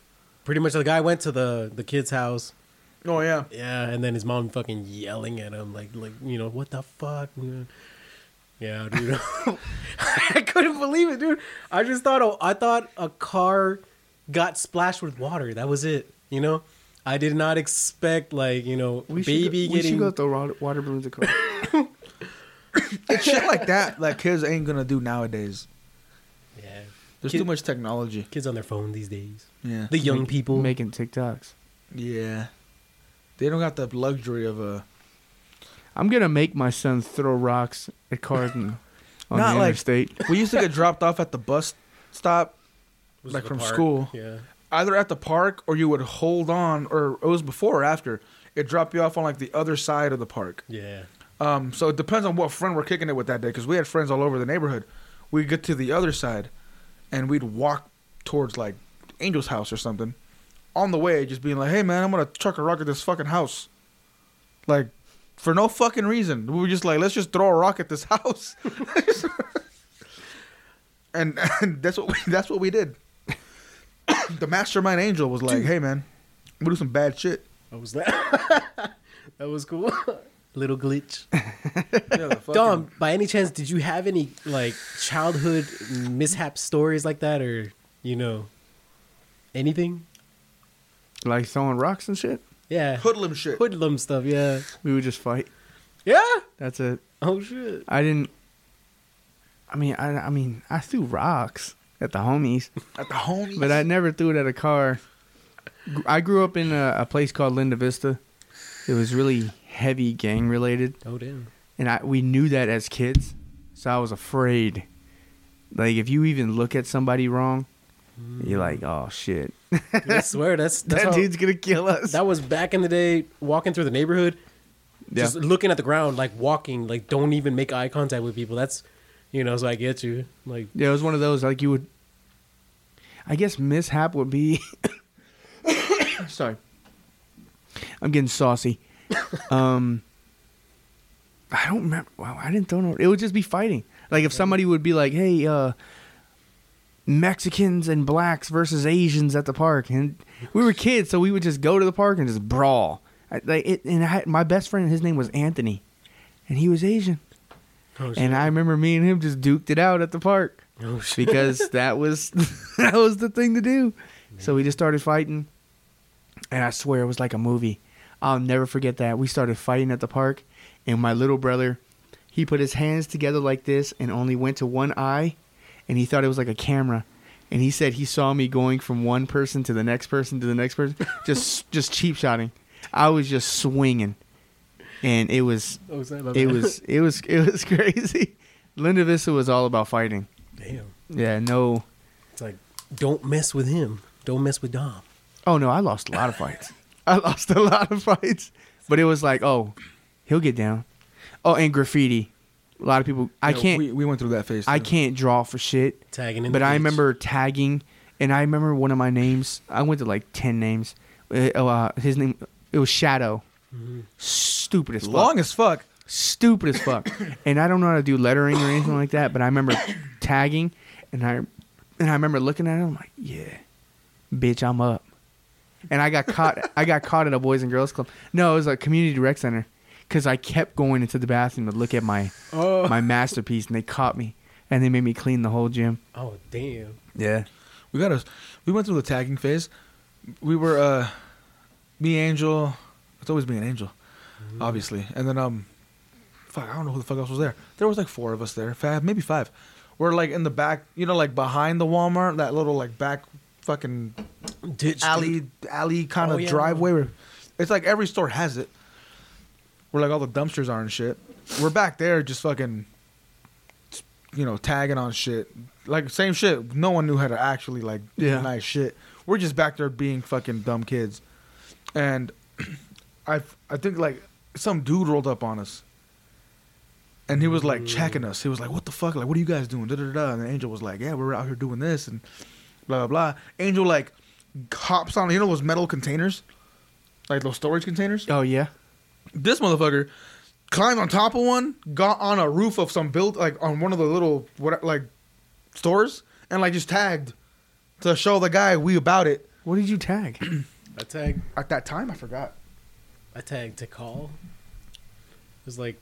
[0.43, 2.53] pretty much the guy went to the the kid's house.
[3.06, 3.43] oh, yeah.
[3.51, 6.84] Yeah, and then his mom fucking yelling at him, like, like you know, what the
[6.84, 7.29] fuck?
[8.60, 9.19] Yeah, dude.
[9.99, 11.39] I couldn't believe it, dude.
[11.71, 13.79] I just thought oh, I thought a car
[14.32, 15.53] got splashed with water.
[15.53, 16.10] That was it.
[16.29, 16.62] You know,
[17.06, 19.91] I did not expect like you know We baby should, go- we getting.
[19.91, 21.29] should go throw water, water balloons at cars.
[23.10, 25.67] It's shit like that like kids ain't gonna do nowadays.
[27.23, 28.27] Yeah, There's Kid- too much technology.
[28.31, 29.45] kids on their phone these days.
[29.63, 29.88] Yeah.
[29.89, 30.62] The young people.
[30.62, 31.53] making TikToks.
[31.95, 32.47] Yeah.
[33.38, 34.86] They don't got the luxury of a
[35.95, 38.77] I'm gonna make my son throw rocks at cars in,
[39.31, 40.12] on Not the like- interstate.
[40.29, 41.75] we used to get dropped off at the bus
[42.12, 42.57] stop
[43.23, 43.73] Was like from park.
[43.73, 44.09] school.
[44.13, 44.38] Yeah.
[44.71, 48.21] either at the park or you would hold on or it was before or after.
[48.55, 50.63] It dropped you off on like the other side of the park.
[50.67, 51.03] Yeah.
[51.39, 53.75] Um, so it depends on what friend we're kicking it with that day because we
[53.75, 54.86] had friends all over the neighborhood.
[55.31, 56.49] We'd get to the other side
[57.13, 57.89] and we'd walk
[58.26, 58.76] towards like
[59.19, 60.15] Angel's house or something.
[60.76, 63.04] On the way, just being like, "Hey man, I'm gonna chuck a rock at this
[63.04, 63.69] fucking house,"
[64.65, 64.88] like
[65.38, 66.47] for no fucking reason.
[66.52, 68.56] We were just like, "Let's just throw a rock at this house,"
[71.13, 72.95] and, and that's what we, that's what we did.
[74.39, 76.04] the mastermind angel was like, "Hey man,
[76.60, 78.63] we do some bad shit." What was that?
[79.38, 79.91] that was cool.
[80.55, 81.25] Little glitch.
[82.13, 85.67] Yeah, the fucking- Dom, by any chance, did you have any like childhood
[86.09, 88.45] mishap stories like that, or you know,
[89.55, 90.05] anything?
[91.25, 92.41] Like throwing rocks and shit.
[92.69, 93.57] Yeah, hoodlum shit.
[93.57, 94.25] hoodlum stuff.
[94.25, 95.47] Yeah, We would just fight.
[96.05, 96.21] yeah.
[96.57, 96.99] That's it.
[97.21, 97.83] Oh shit.
[97.87, 98.29] I didn't.
[99.71, 103.59] I mean, I, I mean, I threw rocks at the homies, At the homies.
[103.59, 104.99] but I never threw it at a car.
[106.05, 108.19] I grew up in a, a place called Linda Vista.
[108.87, 111.47] It was really heavy gang related, Oh damn.
[111.77, 113.33] and I we knew that as kids,
[113.73, 114.83] so I was afraid.
[115.75, 117.65] Like if you even look at somebody wrong,
[118.15, 118.47] hmm.
[118.47, 119.53] you're like, oh shit,
[119.93, 122.12] I swear that's that's that how, dude's gonna kill us.
[122.12, 123.25] that was back in the day.
[123.39, 124.38] Walking through the neighborhood,
[125.12, 125.23] Yeah.
[125.23, 128.55] just looking at the ground, like walking, like don't even make eye contact with people.
[128.55, 128.83] That's,
[129.31, 130.25] you know, so I get you.
[130.45, 131.88] Like, Yeah, it was one of those like you would.
[133.25, 134.62] I guess mishap would be.
[136.27, 136.55] Sorry,
[138.01, 138.79] I'm getting saucy.
[139.49, 140.04] Um,
[141.52, 142.10] I don't remember.
[142.17, 142.95] Wow, I didn't know.
[142.99, 143.84] It would just be fighting.
[144.10, 145.73] Like if somebody would be like, "Hey, uh,
[147.06, 150.15] Mexicans and blacks versus Asians at the park," and
[150.54, 153.02] we were kids, so we would just go to the park and just brawl.
[153.32, 155.84] I, like it, and I my best friend, his name was Anthony,
[156.49, 157.19] and he was Asian.
[157.99, 158.17] oh, shit.
[158.17, 161.69] And I remember me and him just duked it out at the park oh, because
[161.71, 162.30] that was
[162.78, 163.93] that was the thing to do.
[164.39, 165.47] So we just started fighting,
[166.49, 167.80] and I swear it was like a movie.
[168.23, 169.19] I'll never forget that.
[169.19, 170.43] We started fighting at the park,
[170.88, 171.79] and my little brother,
[172.31, 175.36] he put his hands together like this and only went to one eye,
[175.88, 177.05] and he thought it was like a camera.
[177.51, 180.47] And he said he saw me going from one person to the next person to
[180.47, 182.51] the next person, just just cheap shotting.
[182.91, 184.15] I was just swinging,
[185.03, 186.23] and it was Oh, it that.
[186.47, 188.33] was it was it was crazy.
[188.75, 190.27] Linda Vista was all about fighting.
[190.55, 190.86] damn.
[191.09, 191.83] Yeah, no.
[192.31, 192.55] It's like
[192.95, 194.01] don't mess with him.
[194.25, 195.01] Don't mess with Dom.
[195.45, 196.71] Oh no, I lost a lot of fights.
[197.07, 198.51] I lost a lot of fights,
[198.89, 199.73] but it was like, oh,
[200.25, 200.85] he'll get down.
[201.45, 202.31] Oh, and graffiti.
[202.81, 203.29] A lot of people.
[203.41, 203.77] I Yeah, can't.
[203.77, 204.67] We, we went through that phase.
[204.67, 204.85] I too.
[204.85, 206.09] can't draw for shit.
[206.11, 206.51] Tagging in.
[206.51, 206.79] But the I ditch.
[206.79, 207.81] remember tagging,
[208.19, 209.61] and I remember one of my names.
[209.69, 210.95] I went to like ten names.
[211.33, 212.37] Uh, oh, uh, his name.
[212.71, 213.43] It was Shadow.
[214.17, 215.13] Stupid as fuck.
[215.13, 215.83] Long as fuck.
[216.05, 217.09] stupid as fuck.
[217.45, 219.73] and I don't know how to do lettering or anything like that, but I remember
[220.19, 220.71] tagging
[221.11, 221.33] and I
[221.99, 223.57] and I remember looking at him I'm like, yeah,
[224.33, 225.03] bitch, I'm up.
[225.89, 228.07] And I got caught I got caught at a boys and girls club.
[228.31, 229.65] No, it was a community rec center
[230.09, 232.87] cuz I kept going into the bathroom to look at my Oh.
[232.87, 234.35] my masterpiece and they caught me
[234.69, 235.99] and they made me clean the whole gym.
[236.15, 236.95] Oh damn.
[237.15, 237.43] Yeah.
[237.91, 238.25] We got us.
[238.65, 239.69] We went through the tagging phase.
[240.41, 241.07] We were uh,
[241.99, 242.75] me Angel.
[243.21, 243.91] It's always me and Angel,
[244.59, 245.05] obviously.
[245.15, 245.65] And then um,
[246.47, 247.55] fuck, I don't know who the fuck else was there.
[247.77, 249.51] There was like four of us there, five, maybe five.
[249.97, 253.23] We're like in the back, you know, like behind the Walmart, that little like back
[253.63, 254.13] fucking
[254.78, 256.49] Ditch alley, alley kind Oh, of yeah.
[256.49, 256.93] driveway.
[256.93, 257.08] Where
[257.58, 258.69] it's like every store has it.
[259.91, 261.17] Where like all the dumpsters are and shit.
[261.62, 262.86] We're back there just fucking,
[264.36, 265.47] you know, tagging on shit.
[265.86, 266.73] Like same shit.
[266.76, 268.41] No one knew how to actually like do Yeah.
[268.41, 268.95] nice shit.
[269.26, 271.21] We're just back there being fucking dumb kids,
[271.95, 272.32] and
[273.28, 274.21] I I think like
[274.56, 275.84] some dude rolled up on us.
[277.30, 278.43] And he was like checking us.
[278.43, 279.15] He was like, "What the fuck?
[279.15, 280.12] Like, what are you guys doing?" Da da da.
[280.12, 280.34] da.
[280.34, 282.19] And the angel was like, "Yeah, we're out here doing this and
[282.87, 284.11] blah blah blah." Angel like
[284.73, 286.43] hops on, you know those metal containers,
[287.29, 288.27] like those storage containers.
[288.29, 288.67] Oh yeah.
[289.33, 290.09] This motherfucker
[290.69, 293.93] climbed on top of one, got on a roof of some build, like on one
[293.93, 295.03] of the little what like
[295.75, 297.33] stores, and like just tagged
[298.01, 299.49] to show the guy we about it.
[299.63, 300.37] What did you tag?
[300.97, 301.41] I tagged.
[301.57, 302.53] At that time, I forgot.
[303.35, 304.29] I tagged to call.
[304.93, 305.99] It was like,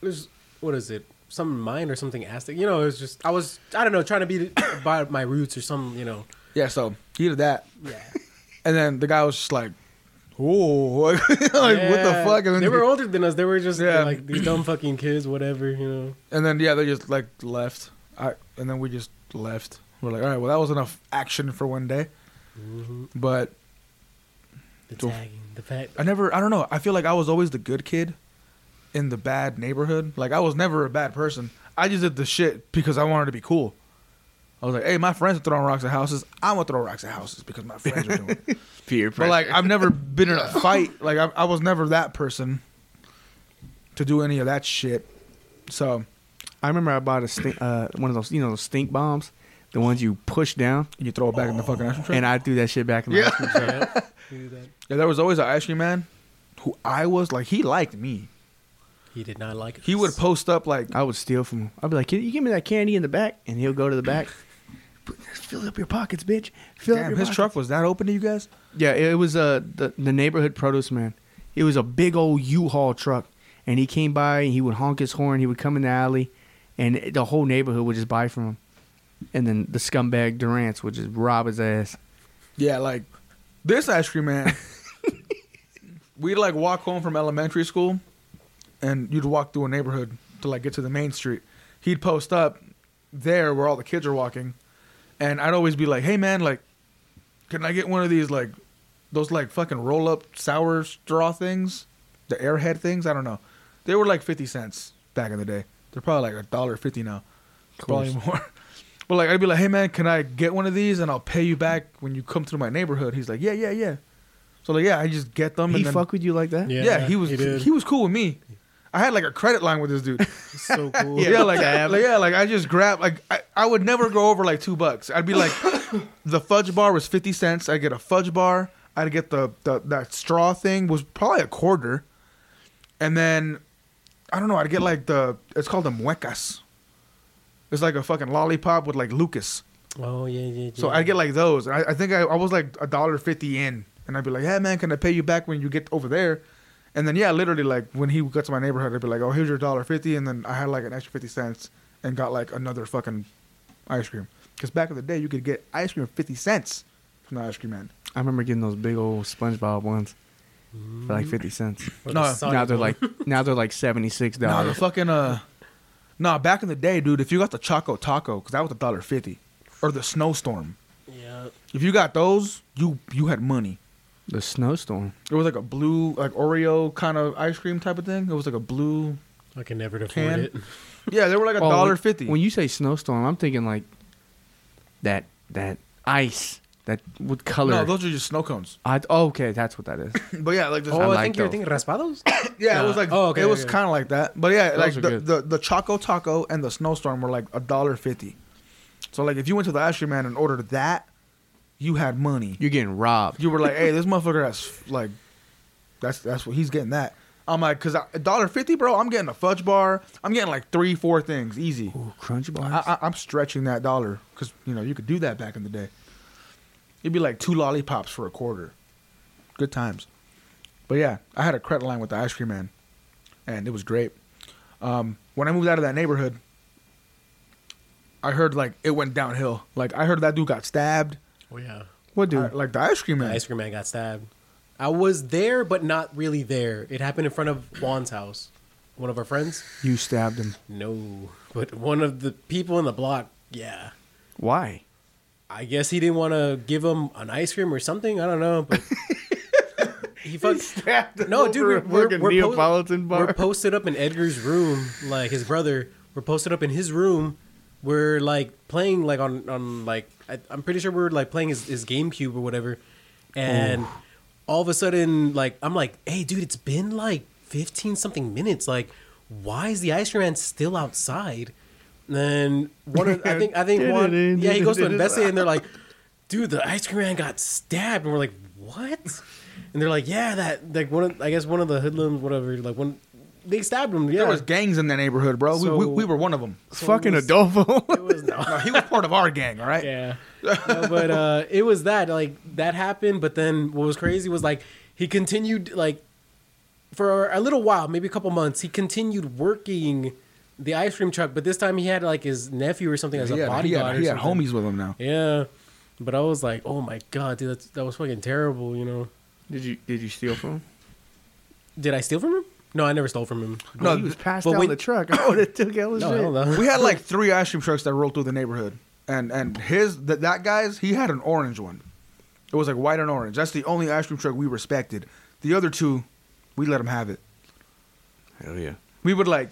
[0.00, 0.28] it was
[0.60, 1.06] what is it?
[1.32, 2.56] Some mine or something Aztec.
[2.58, 4.50] You know, it was just I was I don't know trying to be
[4.84, 5.94] by my roots or some.
[5.96, 6.24] You know.
[6.54, 7.98] Yeah, so he did that, Yeah.
[8.66, 9.72] and then the guy was just like,
[10.38, 10.44] "Oh,
[11.08, 13.34] like, what the fuck?" And then they were older than us.
[13.34, 14.04] They were just Yeah.
[14.04, 15.70] like these dumb fucking kids, whatever.
[15.70, 16.14] You know.
[16.30, 17.90] And then yeah, they just like left.
[18.18, 19.80] I and then we just left.
[20.02, 22.08] We're like, all right, well that was enough action for one day.
[22.54, 23.52] hmm But
[24.90, 25.92] The tagging, the fact.
[25.98, 26.66] I never, I don't know.
[26.70, 28.12] I feel like I was always the good kid
[28.94, 30.12] in the bad neighborhood.
[30.16, 31.50] Like I was never a bad person.
[31.76, 33.74] I just did the shit because I wanted to be cool.
[34.62, 36.24] I was like, hey, my friends are throwing rocks at houses.
[36.42, 38.58] I'm gonna throw rocks at houses because my friends are doing it.
[38.86, 41.02] Peer But like, I've never been in a fight.
[41.02, 42.60] Like I, I was never that person
[43.96, 45.06] to do any of that shit.
[45.70, 46.04] So
[46.62, 49.32] I remember I bought a stink, uh, one of those, you know, those stink bombs,
[49.72, 52.04] the ones you push down, and you throw it back in the fucking ice cream
[52.04, 52.16] truck.
[52.16, 53.26] and I threw that shit back in the Yeah.
[53.28, 53.90] ice cream truck.
[53.94, 54.00] Yeah.
[54.88, 56.06] Yeah, there was always an ice cream man
[56.60, 58.28] who I was like, he liked me.
[59.14, 59.84] He did not like it.
[59.84, 61.70] He would post up like, I would steal from him.
[61.82, 63.88] I'd be like, "Can you give me that candy in the back?" And he'll go
[63.88, 64.28] to the back.
[65.34, 66.50] Fill up your pockets, bitch.
[66.78, 68.48] Fill up your his pockets." truck was that open to you guys?
[68.76, 71.14] Yeah, it was uh, the the neighborhood produce man.
[71.54, 73.26] It was a big old U-Haul truck,
[73.66, 75.40] and he came by and he would honk his horn.
[75.40, 76.30] He would come in the alley,
[76.78, 78.56] and the whole neighborhood would just buy from him.
[79.34, 81.96] And then the scumbag Durant's would just rob his ass.
[82.56, 83.02] Yeah, like
[83.64, 84.54] this ice cream man.
[86.18, 88.00] We'd like walk home from elementary school,
[88.82, 91.42] and you'd walk through a neighborhood to like get to the main street.
[91.80, 92.58] He'd post up
[93.12, 94.54] there where all the kids are walking,
[95.20, 96.60] and I'd always be like, "Hey man, like,
[97.48, 98.50] can I get one of these like
[99.12, 101.86] those like fucking roll up sour straw things,
[102.28, 103.06] the airhead things?
[103.06, 103.38] I don't know.
[103.84, 105.64] They were like fifty cents back in the day.
[105.92, 107.22] They're probably like a dollar fifty now,
[107.78, 108.44] probably more."
[109.08, 111.20] But like I'd be like, "Hey man, can I get one of these and I'll
[111.20, 113.96] pay you back when you come through my neighborhood?" He's like, "Yeah, yeah, yeah."
[114.62, 115.70] So like, yeah, I just get them.
[115.70, 116.70] He and then, fuck with you like that?
[116.70, 118.38] Yeah, yeah, he was he he, was cool with me.
[118.94, 120.26] I had like a credit line with this dude.
[120.56, 121.20] so cool.
[121.20, 124.44] yeah, like, like yeah, like I just grabbed like I, I would never go over
[124.44, 125.10] like two bucks.
[125.10, 125.52] I'd be like,
[126.24, 127.68] the fudge bar was fifty cents.
[127.68, 128.70] I get a fudge bar.
[128.94, 132.04] I'd get the, the that straw thing was probably a quarter,
[133.00, 133.60] and then
[134.32, 134.56] I don't know.
[134.56, 136.60] I'd get like the it's called the muecas.
[137.70, 139.62] It's like a fucking lollipop with like Lucas.
[139.98, 140.64] Oh yeah, yeah.
[140.64, 140.70] yeah.
[140.74, 141.66] So I get like those.
[141.66, 144.42] I, I think I, I was like a dollar fifty in, and I'd be like,
[144.44, 146.42] "Hey man, can I pay you back when you get over there?"
[146.94, 149.30] And then yeah, literally like when he got to my neighborhood, I'd be like, "Oh,
[149.30, 151.70] here's your dollar fifty, and then I had like an extra fifty cents
[152.02, 153.24] and got like another fucking
[153.88, 154.28] ice cream.
[154.56, 156.84] Because back in the day, you could get ice cream for fifty cents
[157.24, 157.90] from the ice cream man.
[158.14, 160.14] I remember getting those big old SpongeBob ones
[161.06, 161.88] for like fifty cents.
[162.04, 164.78] No, now they're like now they're like seventy six No, the dollars.
[164.78, 165.38] fucking uh,
[166.18, 168.70] no, back in the day, dude, if you got the Choco Taco, because that was
[168.70, 169.38] a dollar fifty,
[169.80, 170.76] or the Snowstorm,
[171.08, 171.46] yeah.
[171.72, 173.78] if you got those, you you had money.
[174.28, 175.12] The snowstorm.
[175.30, 178.28] It was like a blue, like Oreo kind of ice cream type of thing.
[178.30, 179.16] It was like a blue.
[179.56, 180.40] I can never afford Can?
[180.40, 180.54] it.
[181.10, 182.26] Yeah, they were like a Oh, dollar when- fifty.
[182.26, 183.82] When you say snowstorm, I'm thinking like
[185.02, 187.72] that that ice that would color.
[187.72, 188.78] No, those are just snow cones.
[188.84, 190.12] I, oh, okay, that's what that is.
[190.42, 190.94] But yeah, like this.
[190.94, 192.22] Oh, I I, like think you're thinking raspados.
[192.58, 193.08] yeah, it was like.
[193.12, 193.70] Oh, okay, it was okay.
[193.70, 194.40] kind of like that.
[194.40, 195.26] But yeah, Those like the, good.
[195.26, 198.36] the the Choco Taco and the Snowstorm were like a dollar fifty.
[199.10, 201.08] So like, if you went to the ice cream man and ordered that,
[201.82, 202.56] you had money.
[202.60, 203.42] You're getting robbed.
[203.42, 205.10] You were like, hey, this motherfucker has like,
[206.00, 207.14] that's that's what he's getting that.
[207.48, 208.94] I'm like, cause a dollar fifty, bro.
[208.94, 210.00] I'm getting a fudge bar.
[210.22, 211.88] I'm getting like three, four things easy.
[211.88, 212.84] Ooh, crunch bars.
[212.86, 215.68] I, I'm stretching that dollar because you know you could do that back in the
[215.68, 215.88] day.
[217.02, 218.72] It'd be like two lollipops for a quarter.
[219.58, 220.06] Good times.
[220.86, 222.68] But yeah, I had a credit line with the ice cream man,
[223.46, 224.12] and it was great.
[224.80, 226.36] Um, when I moved out of that neighborhood,
[228.22, 229.64] I heard like it went downhill.
[229.74, 231.16] Like I heard that dude got stabbed.
[231.52, 231.82] Oh yeah.
[232.14, 232.40] what dude?
[232.40, 233.28] I- like the ice cream man.
[233.28, 234.26] The ice cream man got stabbed.
[234.78, 236.86] I was there, but not really there.
[236.90, 238.48] It happened in front of Juan's house.
[238.96, 239.64] One of our friends.
[239.82, 240.54] you stabbed him.
[240.68, 243.28] No, but one of the people in the block.
[243.50, 243.90] Yeah.
[244.38, 244.82] Why?
[245.48, 248.20] I guess he didn't want to give him an ice cream or something.
[248.20, 248.80] I don't know, but
[250.22, 251.28] he fucked.
[251.28, 253.26] No, dude, we're, we're, fucking we're, po- bar.
[253.26, 255.90] we're posted up in Edgar's room, like his brother.
[256.14, 257.36] We're posted up in his room.
[257.82, 261.50] We're like playing like on on like I, I'm pretty sure we were like playing
[261.50, 262.78] his, his GameCube or whatever,
[263.36, 263.86] and
[264.46, 268.66] all of a sudden like I'm like, hey, dude, it's been like 15 something minutes.
[268.66, 268.88] Like,
[269.28, 271.52] why is the ice cream man still outside?
[272.06, 275.38] And then one of I think I think one yeah he goes to investigate and
[275.38, 275.64] they're like,
[276.28, 279.00] dude, the ice cream man got stabbed, and we're like, what?
[279.72, 282.56] And they're like, yeah, that like one of I guess one of the hoodlums, whatever,
[282.58, 282.98] like one
[283.46, 284.08] they stabbed him.
[284.10, 285.56] Yeah, There was gangs in that neighborhood, bro.
[285.58, 286.56] we, we, we were one of them.
[286.72, 287.84] So fucking it was- Adolfo.
[287.92, 288.36] It was no.
[288.42, 289.84] No, he was part of our gang, all right?
[289.84, 290.56] yeah, No,
[290.88, 293.20] but uh, it was that like that happened.
[293.20, 294.62] But then what was crazy was like
[294.94, 296.02] he continued like
[296.94, 298.60] for a little while, maybe a couple months.
[298.60, 300.12] He continued working
[300.58, 303.30] the ice cream truck, but this time he had like his nephew or something as
[303.30, 303.94] He a had, he bodyguard.
[303.94, 304.42] had, he had something.
[304.46, 304.94] homies with him now.
[304.98, 305.44] Yeah,
[305.98, 308.76] but I was like, oh my god, dude, that's, that was fucking terrible.
[308.76, 309.08] You know,
[309.50, 310.62] Did you did you steal from him?
[311.80, 312.44] did I steal from him?
[312.74, 313.58] No, I never stole from him.
[313.80, 315.10] No, he was passed but out when- in the truck.
[315.10, 316.20] I would have took all his No, shit.
[316.20, 316.58] hell no.
[316.58, 320.04] we had like three ice cream trucks that rolled through the neighborhood, and and his
[320.06, 321.82] that that guy's he had an orange one.
[322.52, 323.36] It was like white and orange.
[323.36, 325.06] That's the only ice cream truck we respected.
[325.42, 326.04] The other two,
[326.56, 327.18] we let him have it.
[328.44, 328.74] Hell yeah.
[329.02, 329.50] We would like,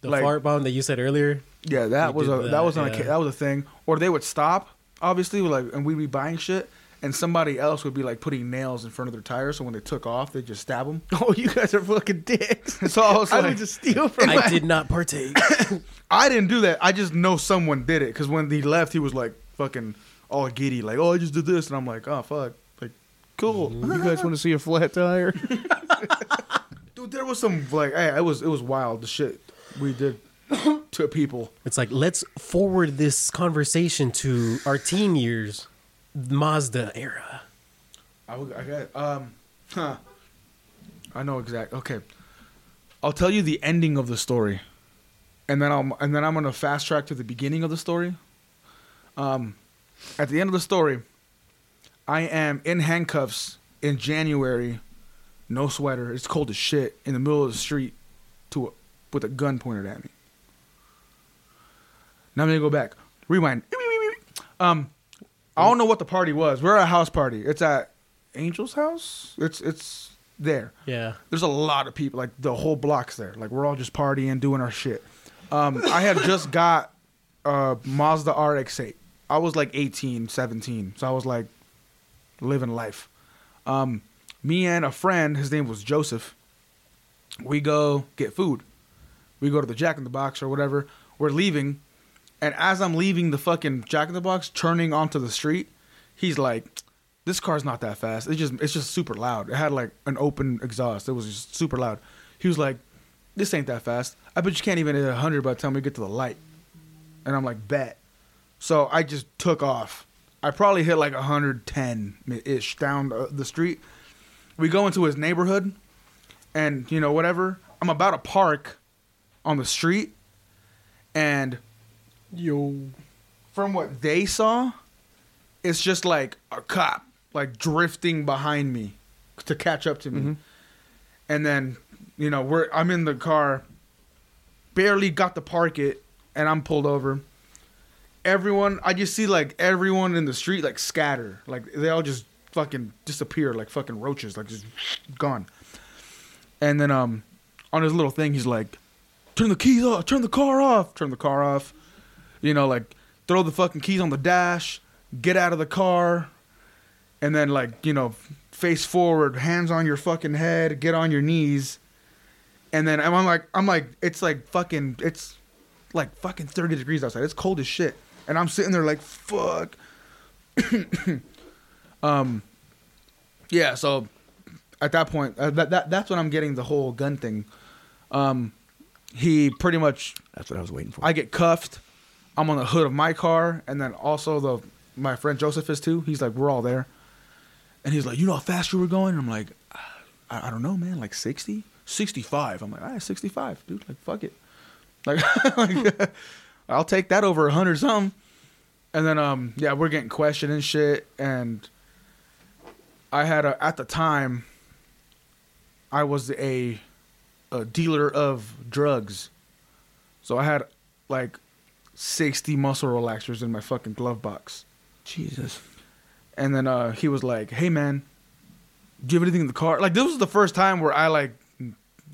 [0.00, 1.40] the like- fart bomb that you said earlier.
[1.64, 2.96] yeah, that We was did a that, that, was on a yeah.
[2.98, 3.64] ca- that was a thing.
[3.86, 4.68] Or they would stop,
[5.00, 6.68] obviously, like, and we'd be buying shit,
[7.02, 9.56] and somebody else would be like putting nails in front of their tires.
[9.56, 11.02] So when they took off, they just stab them.
[11.12, 12.78] Oh, you guys are fucking dicks.
[12.92, 15.36] So I was I like, would just steal from I did not partake.
[16.10, 16.78] I didn't do that.
[16.80, 19.94] I just know someone did it because when he left, he was like fucking
[20.30, 22.90] all giddy, like, "Oh, I just did this," and I'm like, "Oh, fuck." Like,
[23.36, 23.92] cool, mm-hmm.
[23.92, 25.32] You guys want to see a flat tire?
[26.94, 27.10] dude.
[27.10, 29.02] There was some like, hey, it was it was wild.
[29.02, 29.40] The shit
[29.80, 30.18] we did
[30.92, 31.52] to people.
[31.64, 35.66] It's like let's forward this conversation to our teen years,
[36.14, 37.42] Mazda era.
[38.28, 39.34] I, would- I got um,
[39.70, 39.96] huh.
[41.14, 41.72] I know exact.
[41.74, 42.00] Okay,
[43.02, 44.60] I'll tell you the ending of the story,
[45.48, 48.14] and then I'll and then I'm gonna fast track to the beginning of the story.
[49.16, 49.56] Um,
[50.18, 51.02] at the end of the story,
[52.08, 54.80] I am in handcuffs in January,
[55.48, 56.12] no sweater.
[56.14, 57.92] It's cold as shit in the middle of the street,
[58.50, 58.70] to a,
[59.12, 60.10] with a gun pointed at me.
[62.34, 62.94] Now I'm gonna go back.
[63.28, 63.62] Rewind.
[64.60, 64.90] Um,
[65.56, 66.62] I don't know what the party was.
[66.62, 67.44] We're at a house party.
[67.44, 67.90] It's at
[68.34, 69.34] Angel's house.
[69.38, 70.72] It's it's there.
[70.86, 71.14] Yeah.
[71.30, 72.18] There's a lot of people.
[72.18, 73.34] Like the whole block's there.
[73.36, 75.02] Like we're all just partying, doing our shit.
[75.50, 76.94] Um, I had just got
[77.44, 78.94] a Mazda RX-8.
[79.28, 81.46] I was like 18, 17, so I was like
[82.40, 83.08] living life.
[83.66, 84.02] Um,
[84.42, 86.34] Me and a friend, his name was Joseph.
[87.42, 88.62] We go get food.
[89.40, 90.86] We go to the Jack in the Box or whatever.
[91.18, 91.80] We're leaving,
[92.42, 95.68] and as I'm leaving the fucking Jack in the Box, turning onto the street,
[96.14, 96.82] he's like,
[97.24, 98.26] "This car's not that fast.
[98.26, 99.48] It's just it's just super loud.
[99.48, 101.08] It had like an open exhaust.
[101.08, 102.00] It was just super loud."
[102.40, 102.78] He was like,
[103.36, 104.16] "This ain't that fast.
[104.34, 106.36] I bet you can't even hit 100 by the time we get to the light."
[107.24, 107.96] And I'm like, "Bet."
[108.58, 110.04] So I just took off.
[110.42, 113.80] I probably hit like 110 ish down the street.
[114.56, 115.76] We go into his neighborhood,
[116.52, 117.60] and you know whatever.
[117.80, 118.78] I'm about to park
[119.44, 120.16] on the street,
[121.14, 121.58] and
[122.34, 122.74] Yo.
[123.52, 124.72] from what they saw,
[125.62, 127.04] it's just like a cop
[127.34, 128.92] like drifting behind me
[129.44, 130.20] to catch up to me.
[130.20, 130.36] Mhm.
[131.28, 131.76] And then,
[132.18, 133.62] you know, we're I'm in the car,
[134.74, 136.02] barely got to park it,
[136.34, 137.20] and I'm pulled over.
[138.24, 142.24] Everyone, I just see like everyone in the street like scatter, like they all just
[142.52, 144.64] fucking disappear like fucking roaches, like just
[145.18, 145.46] gone.
[146.60, 147.24] And then um,
[147.72, 148.78] on his little thing, he's like,
[149.34, 151.74] "Turn the keys off, turn the car off, turn the car off."
[152.42, 152.94] You know, like
[153.26, 154.82] throw the fucking keys on the dash,
[155.20, 156.28] get out of the car,
[157.22, 158.14] and then like you know,
[158.50, 161.78] face forward, hands on your fucking head, get on your knees,
[162.72, 165.36] and then I'm like, I'm like, it's like fucking, it's
[165.92, 167.22] like fucking 30 degrees outside.
[167.22, 167.94] It's cold as shit,
[168.26, 169.76] and I'm sitting there like, fuck.
[172.02, 172.42] um,
[173.50, 173.74] yeah.
[173.74, 174.08] So
[174.80, 177.44] at that point, uh, that, that that's when I'm getting the whole gun thing.
[178.10, 178.52] Um,
[179.14, 181.04] he pretty much That's what I was waiting for.
[181.04, 181.80] I get cuffed.
[182.36, 184.58] I'm on the hood of my car, and then also the
[184.96, 186.00] my friend Joseph is too.
[186.02, 186.86] He's like, we're all there,
[187.84, 189.16] and he's like, you know how fast you were going?
[189.16, 189.48] I'm like,
[190.30, 192.62] I, I don't know, man, like 60, 65.
[192.62, 193.84] I'm like, all right, 65, dude.
[193.88, 194.32] Like, fuck it.
[195.06, 196.10] Like, like
[196.68, 198.12] I'll take that over a hundred something.
[198.94, 201.66] And then, um, yeah, we're getting questioned and shit, and
[203.12, 204.44] I had a at the time.
[205.90, 206.80] I was a,
[207.50, 209.28] a dealer of drugs.
[210.22, 210.64] So I had
[211.10, 211.38] like
[211.94, 214.64] 60 muscle relaxers in my fucking glove box.
[215.04, 215.60] Jesus.
[216.36, 218.02] And then uh, he was like, "Hey man,
[219.04, 221.08] do you have anything in the car?" Like this was the first time where I
[221.08, 221.32] like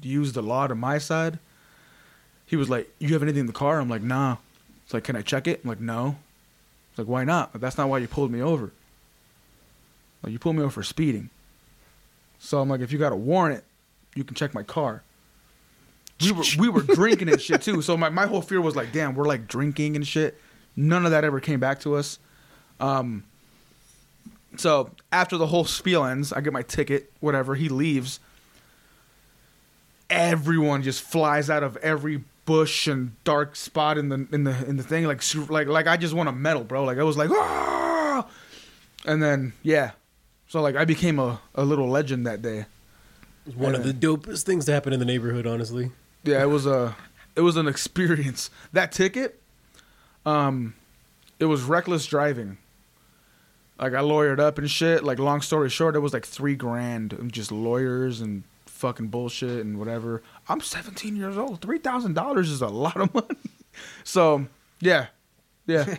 [0.02, 1.38] used the law to my side.
[2.46, 4.36] He was like, "You have anything in the car?" I'm like, "Nah."
[4.84, 6.16] It's like, "Can I check it?" I'm like, "No."
[6.90, 8.72] It's like, "Why not?" Like, That's not why you pulled me over.
[10.22, 11.30] Like you pulled me over for speeding.
[12.38, 13.64] So I'm like, if you got a warrant,
[14.14, 15.02] you can check my car.
[16.20, 17.80] We were we were drinking and shit too.
[17.82, 20.38] So my, my whole fear was like, damn, we're like drinking and shit.
[20.76, 22.18] None of that ever came back to us.
[22.80, 23.24] Um,
[24.56, 27.54] so after the whole spiel ends, I get my ticket, whatever.
[27.54, 28.20] He leaves.
[30.10, 34.76] Everyone just flies out of every bush and dark spot in the in the in
[34.76, 36.84] the thing, like like like I just want a medal, bro.
[36.84, 38.26] Like I was like, ah!
[39.04, 39.92] and then yeah,
[40.48, 42.64] so like I became a, a little legend that day.
[43.54, 45.90] One of the dopest things to happen in the neighborhood, honestly.
[46.28, 46.94] Yeah, it was a
[47.34, 48.50] it was an experience.
[48.72, 49.40] That ticket,
[50.26, 50.74] um,
[51.38, 52.58] it was reckless driving.
[53.78, 55.02] Like I lawyered up and shit.
[55.04, 59.64] Like long story short, it was like three grand and just lawyers and fucking bullshit
[59.64, 60.22] and whatever.
[60.50, 61.62] I'm 17 years old.
[61.62, 63.40] Three thousand dollars is a lot of money.
[64.04, 64.46] So
[64.80, 65.06] yeah,
[65.66, 65.94] yeah.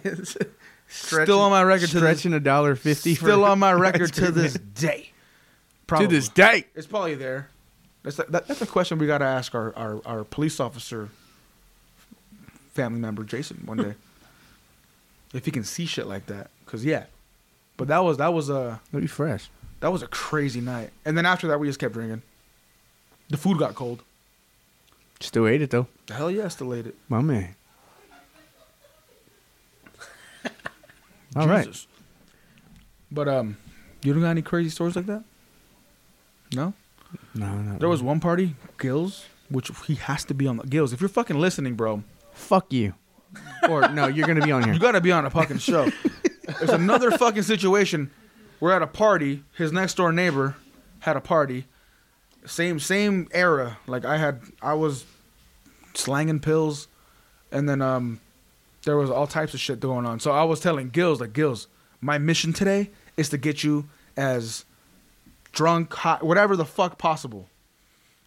[0.88, 1.90] still on my record.
[1.90, 3.16] Stretching a dollar fifty.
[3.16, 5.10] Still on my record to this day.
[5.88, 6.68] To this day.
[6.76, 7.50] It's probably there.
[8.04, 11.10] That's that, that's a question we got to ask our, our, our police officer
[12.74, 13.93] family member Jason one day
[15.34, 16.50] if he can see shit like that.
[16.66, 17.06] Cause yeah,
[17.78, 19.50] but that was that was a That'd be fresh.
[19.82, 20.91] that was a crazy night.
[21.04, 22.22] And then after that, we just kept drinking.
[23.30, 24.02] The food got cold.
[25.20, 25.88] Still ate it though.
[26.10, 26.95] Hell yeah, still ate it.
[27.10, 27.56] My man.
[31.36, 31.68] All right.
[33.12, 33.58] But um,
[34.04, 35.24] you don't got any crazy stories like that?
[36.54, 36.74] No.
[37.34, 37.78] No, no.
[37.78, 40.93] There was one party, Gills, which he has to be on the Gills.
[40.93, 42.03] If you're fucking listening, bro,
[42.34, 42.93] Fuck you.
[43.70, 44.74] or no, you're gonna be on here.
[44.74, 45.89] You gotta be on a fucking show.
[46.57, 48.10] There's another fucking situation.
[48.60, 49.43] We're at a party.
[49.55, 50.55] His next door neighbor
[50.99, 51.66] had a party.
[52.45, 53.78] Same same era.
[53.88, 55.05] Like I had, I was
[55.93, 56.88] slanging pills,
[57.51, 58.20] and then um,
[58.84, 60.20] there was all types of shit going on.
[60.20, 61.68] So I was telling Gills like Gills,
[62.01, 63.88] my mission today is to get you
[64.18, 64.66] as
[65.52, 67.47] drunk, hot, whatever the fuck possible.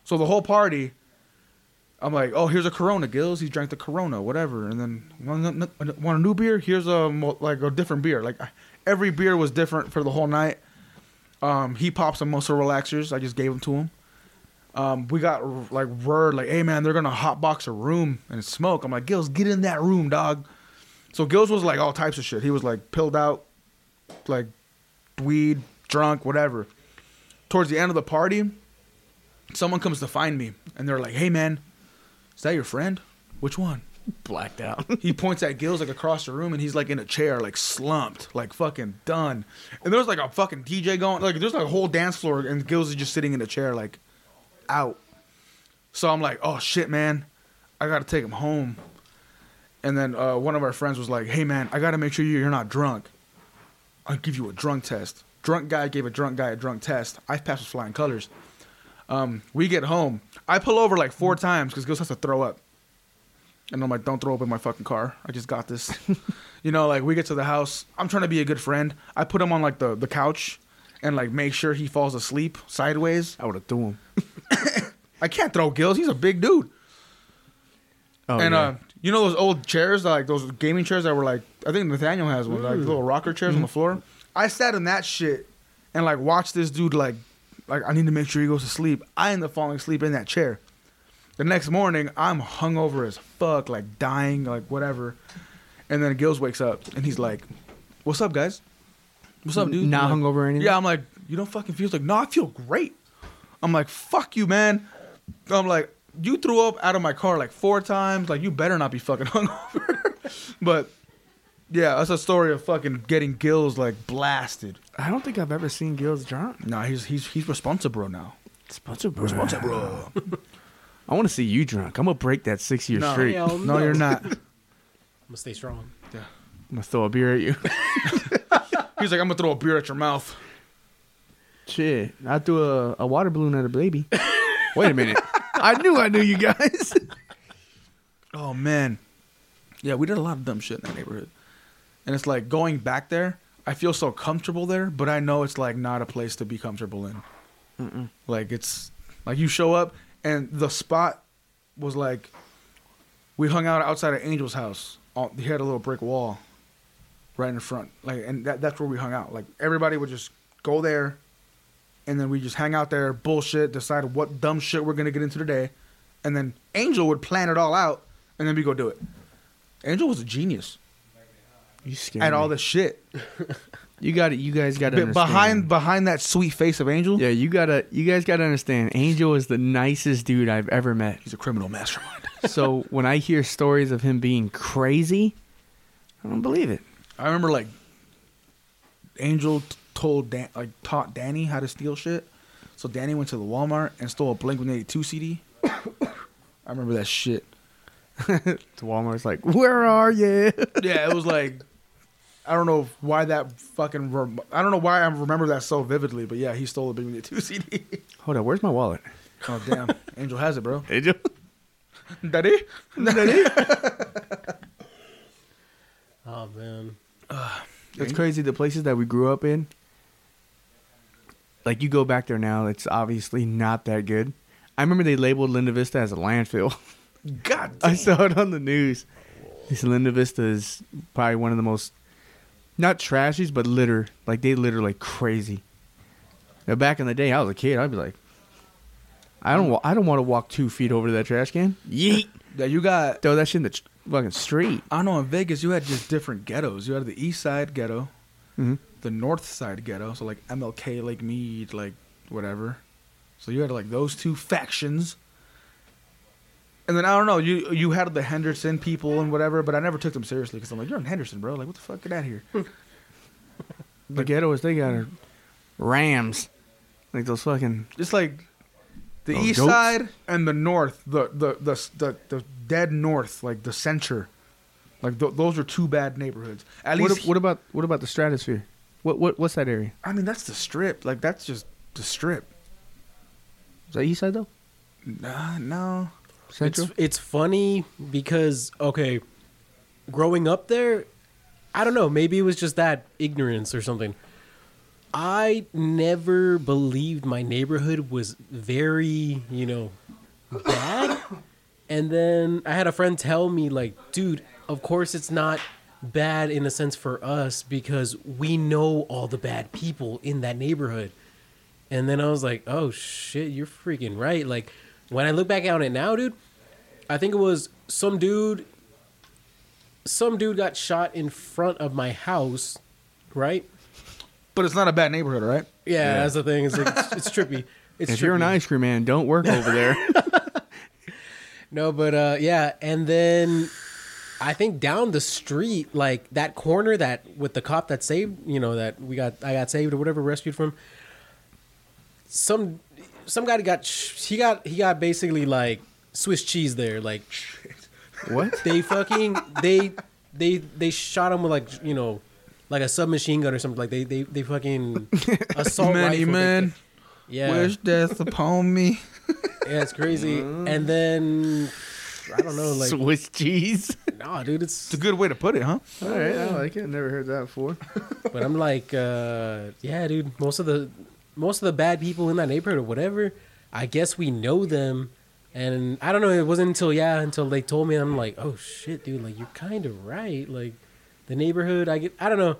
[0.05, 0.93] So the whole party,
[2.01, 3.41] I'm like, oh, here's a Corona, Gills.
[3.41, 4.69] He drank the Corona, whatever.
[4.69, 6.59] And then want, a- new beer?
[6.59, 7.07] Here's a
[7.41, 8.23] like a different beer.
[8.23, 8.39] Like
[8.87, 10.59] every beer was different for the whole night.
[11.41, 13.13] Um, he popped some muscle relaxers.
[13.13, 13.91] I just gave them to him.
[14.75, 18.85] Um, we got like word like, hey man, they're gonna hotbox a room and smoke.
[18.85, 20.47] I'm like, Gills, get in that room, dog.
[21.13, 22.43] So Gills was like all types of shit.
[22.43, 23.45] He was like pilled out,
[24.27, 24.47] like
[25.23, 26.67] weed, drunk, whatever.
[27.53, 28.51] Towards the end of the party,
[29.53, 31.61] someone comes to find me, and they're like, "Hey, man,
[32.35, 32.99] is that your friend?
[33.41, 33.83] Which one?"
[34.25, 34.87] Blacked out.
[35.03, 37.59] he points at Gills like across the room, and he's like in a chair, like
[37.59, 39.45] slumped, like fucking done.
[39.85, 42.67] And there's like a fucking DJ going, like there's like a whole dance floor, and
[42.67, 43.99] Gills is just sitting in a chair, like
[44.71, 44.99] out.
[45.93, 47.27] So I'm like, oh shit, man,
[47.79, 48.79] I gotta take him home.
[49.83, 52.25] And then uh, one of our friends was like, hey man, I gotta make sure
[52.25, 53.11] you're not drunk.
[54.07, 55.23] I'll give you a drunk test.
[55.43, 57.19] Drunk guy gave a drunk guy a drunk test.
[57.29, 58.29] I passed with flying colors.
[59.09, 60.21] Um, we get home.
[60.49, 62.59] I pull over like four times because Gills has to throw up.
[63.73, 65.17] And I'm like, don't throw up in my fucking car.
[65.25, 65.97] I just got this.
[66.63, 67.87] you know, like we get to the house.
[67.99, 68.95] I'm trying to be a good friend.
[69.17, 70.61] I put him on like the, the couch
[71.03, 73.37] and like make sure he falls asleep sideways.
[73.41, 73.99] I would have threw him.
[75.23, 75.97] I can't throw Gills.
[75.97, 76.71] He's a big dude.
[78.29, 78.61] Oh, and yeah.
[78.61, 81.89] uh, you know those old chairs, like those gaming chairs that were like, I think
[81.89, 84.03] Nathaniel has one, like little rocker chairs on the floor.
[84.35, 85.47] I sat in that shit
[85.95, 87.15] and like watched this dude like,
[87.69, 89.03] like I need to make sure he goes to sleep.
[89.17, 90.59] I end up falling asleep in that chair.
[91.37, 95.17] The next morning, I'm hungover as fuck, like dying, like whatever.
[95.89, 97.43] And then Gills wakes up and he's like,
[98.05, 98.61] "What's up, guys?
[99.43, 100.67] What's up, dude?" Not like, hungover or anything?
[100.67, 102.95] Yeah, I'm like, "You don't fucking feel?" He's like, "No, I feel great."
[103.63, 104.87] I'm like, "Fuck you, man."
[105.51, 108.29] I'm like, "You threw up out of my car like four times.
[108.29, 110.15] Like, you better not be fucking hungover."
[110.61, 110.91] but
[111.73, 114.79] yeah, that's a story of fucking getting Gills like blasted.
[114.99, 116.67] I don't think I've ever seen Gills drunk.
[116.67, 118.35] Nah, he's he's he's responsible now.
[118.69, 119.25] Sponsored bro.
[119.25, 120.13] Responsible.
[121.09, 121.99] I want to see you drunk.
[121.99, 123.13] I'm gonna break that six year No.
[123.13, 123.35] streak.
[123.35, 124.25] Hell no, you're not.
[124.25, 124.31] I'm
[125.29, 125.91] gonna stay strong.
[126.15, 126.21] I'm
[126.77, 127.53] gonna throw a beer at you.
[129.01, 130.35] He's like, I'm gonna throw a beer at your mouth.
[131.67, 134.07] Shit, I threw a, a water balloon at a baby.
[134.77, 135.19] Wait a minute.
[135.55, 136.95] I knew I knew you guys.
[138.35, 138.99] Oh man,
[139.83, 141.29] yeah, we did a lot of dumb shit in that neighborhood,
[142.07, 143.39] and it's like going back there.
[143.67, 146.59] I feel so comfortable there, but I know it's like not a place to be
[146.59, 147.23] comfortable in.
[148.27, 148.91] Like it's
[149.25, 149.95] like you show up,
[150.25, 151.23] and the spot
[151.77, 152.31] was like
[153.37, 154.99] we hung out outside of Angel's house.
[155.37, 156.39] He had a little brick wall
[157.37, 159.33] right in the front, like, and that, that's where we hung out.
[159.33, 160.31] Like everybody would just
[160.63, 161.19] go there,
[162.07, 165.23] and then we just hang out there, bullshit, decide what dumb shit we're gonna get
[165.23, 165.71] into today,
[166.25, 168.03] and then Angel would plan it all out,
[168.39, 168.99] and then we go do it.
[169.85, 170.79] Angel was a genius
[171.85, 172.37] You scared at me.
[172.37, 173.05] all the shit.
[174.01, 174.39] You got it.
[174.41, 177.87] You guys got to Be- behind behind that sweet face of Angel, Yeah, you gotta.
[177.91, 178.93] You guys gotta understand.
[178.95, 181.21] Angel is the nicest dude I've ever met.
[181.23, 182.19] he's a criminal mastermind.
[182.47, 185.37] So when I hear stories of him being crazy,
[186.25, 186.81] I don't believe it.
[187.17, 187.69] I remember like
[189.21, 189.63] Angel
[189.95, 192.27] told Dan, like taught Danny how to steal shit.
[192.77, 195.41] So Danny went to the Walmart and stole a Blink One Eighty Two CD.
[195.65, 195.71] I
[196.67, 197.45] remember that shit.
[198.27, 200.53] To Walmart's like, where are you?
[200.83, 201.61] Yeah, it was like
[202.47, 205.83] I don't know why that fucking rem- I don't know why I remember that so
[205.83, 207.85] vividly, but yeah, he stole a Blink One Eighty Two CD.
[208.21, 209.01] Hold on, where's my wallet?
[209.49, 210.83] oh damn, Angel has it, bro.
[210.91, 211.15] Angel.
[212.29, 212.63] Daddy,
[213.03, 213.45] Daddy.
[216.25, 216.97] Oh man.
[217.99, 218.43] It's crazy.
[218.43, 219.67] The places that we grew up in,
[221.65, 224.33] like you go back there now, it's obviously not that good.
[224.79, 226.75] I remember they labeled Linda Vista as a landfill.
[227.43, 229.05] God I saw it on the news.
[229.69, 230.83] This Linda Vista is
[231.13, 231.93] probably one of the most,
[232.83, 234.09] not trashies, but litter.
[234.27, 235.63] Like they litter like crazy.
[236.67, 237.79] Now, back in the day, I was a kid.
[237.79, 238.15] I'd be like,
[239.43, 241.77] I don't, wa- I don't want to walk two feet over to that trash can.
[241.89, 242.27] Yeet.
[242.55, 243.23] Yeah, you got.
[243.23, 244.83] Throw that shit in the tr- fucking street.
[244.91, 246.87] I know in Vegas you had just different ghettos.
[246.87, 248.09] You had the East Side ghetto,
[248.57, 251.95] hmm the North Side ghetto, so like MLK, Lake Mead, like
[252.29, 252.77] whatever.
[253.39, 255.17] So you had like those two factions.
[256.93, 259.79] And then I don't know, you you had the Henderson people and whatever, but I
[259.81, 261.55] never took them seriously because I'm like, you're in Henderson, bro.
[261.55, 262.03] Like, what the fuck?
[262.03, 262.43] Get out of here.
[264.11, 265.07] The ghetto is they got are
[265.79, 266.51] Rams,
[267.15, 267.87] like those fucking.
[267.97, 268.45] Just like
[269.25, 269.73] the East goats?
[269.73, 274.29] Side and the North, the the the the, the dead North, like the center.
[275.01, 276.67] Like th- those are two bad neighborhoods.
[276.85, 278.67] At What, least, what about what about the Stratosphere?
[279.03, 279.93] What what what's that area?
[280.05, 281.07] I mean, that's the strip.
[281.07, 281.65] Like that's just
[281.95, 282.45] the strip.
[283.89, 284.47] Is that East Side though?
[285.07, 286.11] Nah, no.
[286.53, 286.87] Central.
[286.87, 289.21] It's it's funny because okay,
[290.11, 291.07] growing up there,
[291.75, 294.15] I don't know, maybe it was just that ignorance or something.
[295.15, 299.91] I never believed my neighborhood was very, you know,
[300.51, 301.19] bad.
[301.89, 305.61] and then I had a friend tell me like, dude, of course it's not
[306.03, 310.57] bad in a sense for us because we know all the bad people in that
[310.57, 311.13] neighborhood.
[311.91, 314.47] And then I was like, oh shit, you're freaking right.
[314.47, 314.73] Like
[315.13, 316.35] when I look back on it now, dude,
[317.09, 318.65] I think it was some dude
[320.05, 322.77] some dude got shot in front of my house,
[323.35, 323.65] right?
[324.57, 325.65] But it's not a bad neighborhood, right?
[325.87, 326.15] Yeah, Yeah.
[326.23, 326.65] that's the thing.
[326.65, 327.65] It's like it's, it's trippy.
[327.99, 329.95] It's if you're an ice cream man, don't work over there.
[331.71, 333.71] No, but uh yeah, and then
[334.41, 338.61] I think down the street, like that corner that with the cop that saved, you
[338.61, 340.75] know, that we got I got saved or whatever, rescued from.
[342.27, 342.81] Some
[343.33, 345.81] some guy got he got he got basically like
[346.13, 347.23] Swiss cheese there, like
[348.29, 348.61] what?
[348.63, 349.93] they fucking they
[350.35, 352.21] they they shot him with like you know
[352.69, 355.09] like a submachine gun or something like they they they fucking
[355.57, 356.33] assault Many rifle.
[356.33, 356.75] men
[357.29, 359.01] yeah, wish death upon me.
[359.67, 360.41] yeah, it's crazy.
[360.41, 361.71] And then
[362.37, 363.97] I don't know, like Swiss cheese.
[364.19, 365.79] nah, dude, it's It's a good way to put it, huh?
[366.03, 366.87] All right, I like it.
[366.87, 367.79] Never heard that before.
[368.31, 370.39] But I'm like, uh, yeah, dude.
[370.39, 370.91] Most of the
[371.37, 373.33] most of the bad people in that neighborhood or whatever,
[373.73, 375.11] I guess we know them.
[375.55, 376.31] And I don't know.
[376.31, 377.97] It wasn't until yeah, until they told me.
[377.97, 379.23] I'm like, oh shit, dude.
[379.23, 380.49] Like you're kind of right.
[380.49, 380.73] Like
[381.27, 381.89] the neighborhood.
[381.89, 382.15] I get.
[382.19, 382.57] I don't know.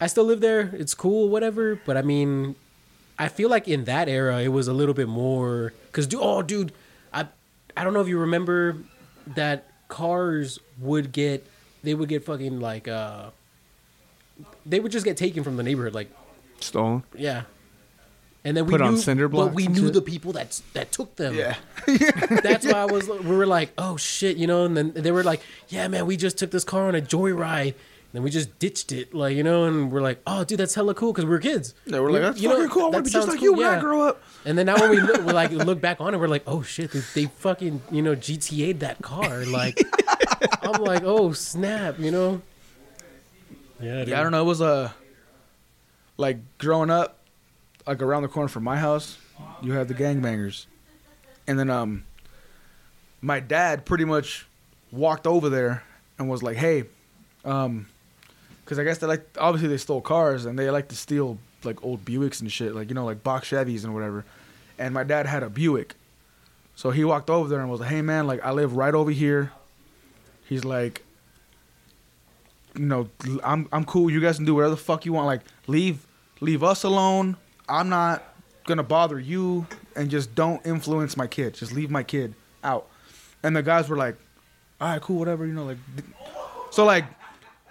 [0.00, 0.70] I still live there.
[0.74, 1.80] It's cool, whatever.
[1.86, 2.56] But I mean,
[3.18, 5.72] I feel like in that era, it was a little bit more.
[5.92, 6.72] Cause dude, oh, dude,
[7.12, 7.26] I
[7.74, 8.76] I don't know if you remember
[9.34, 11.46] that cars would get
[11.82, 13.30] they would get fucking like uh
[14.66, 16.10] they would just get taken from the neighborhood like
[16.60, 17.02] Stolen.
[17.16, 17.44] yeah
[18.44, 19.94] and then we Put knew, on cinder but we and knew shit?
[19.94, 21.56] the people that that took them Yeah.
[22.42, 25.24] that's why I was we were like oh shit you know and then they were
[25.24, 28.58] like yeah man we just took this car on a joyride and then we just
[28.58, 31.38] ditched it like you know and we're like oh dude that's hella cool because we're
[31.40, 32.82] kids They were like, that's You know, fucking cool.
[32.84, 33.80] I that want to be just sounds like cool, you when I yeah.
[33.80, 34.22] grow up.
[34.46, 36.62] and then now when we look, we like look back on it, we're like, oh
[36.62, 39.44] shit, they, they fucking you know GTA'd that car.
[39.44, 39.78] Like,
[40.62, 42.40] I'm like, oh snap, you know.
[43.80, 44.08] Yeah, dude.
[44.08, 44.40] Yeah, I don't know.
[44.40, 44.90] It was uh,
[46.16, 47.17] like growing up,
[47.88, 49.16] like around the corner from my house,
[49.62, 50.66] you have the gangbangers,
[51.46, 52.04] and then um,
[53.22, 54.46] my dad pretty much
[54.92, 55.82] walked over there
[56.18, 56.84] and was like, "Hey,
[57.46, 57.86] um,
[58.62, 61.82] because I guess they like obviously they stole cars and they like to steal like
[61.82, 64.26] old Buicks and shit, like you know like box Chevys and whatever."
[64.78, 65.94] And my dad had a Buick,
[66.76, 69.10] so he walked over there and was like, "Hey man, like I live right over
[69.10, 69.50] here."
[70.44, 71.04] He's like,
[72.74, 73.08] you know,
[73.42, 74.10] I'm I'm cool.
[74.10, 75.26] You guys can do whatever the fuck you want.
[75.26, 76.06] Like leave
[76.40, 77.38] leave us alone.
[77.68, 78.24] I'm not
[78.66, 79.66] gonna bother you,
[79.96, 81.54] and just don't influence my kid.
[81.54, 82.88] Just leave my kid out.
[83.42, 84.16] And the guys were like,
[84.80, 85.46] all right, cool, whatever.
[85.46, 85.78] You know, like
[86.70, 87.04] so like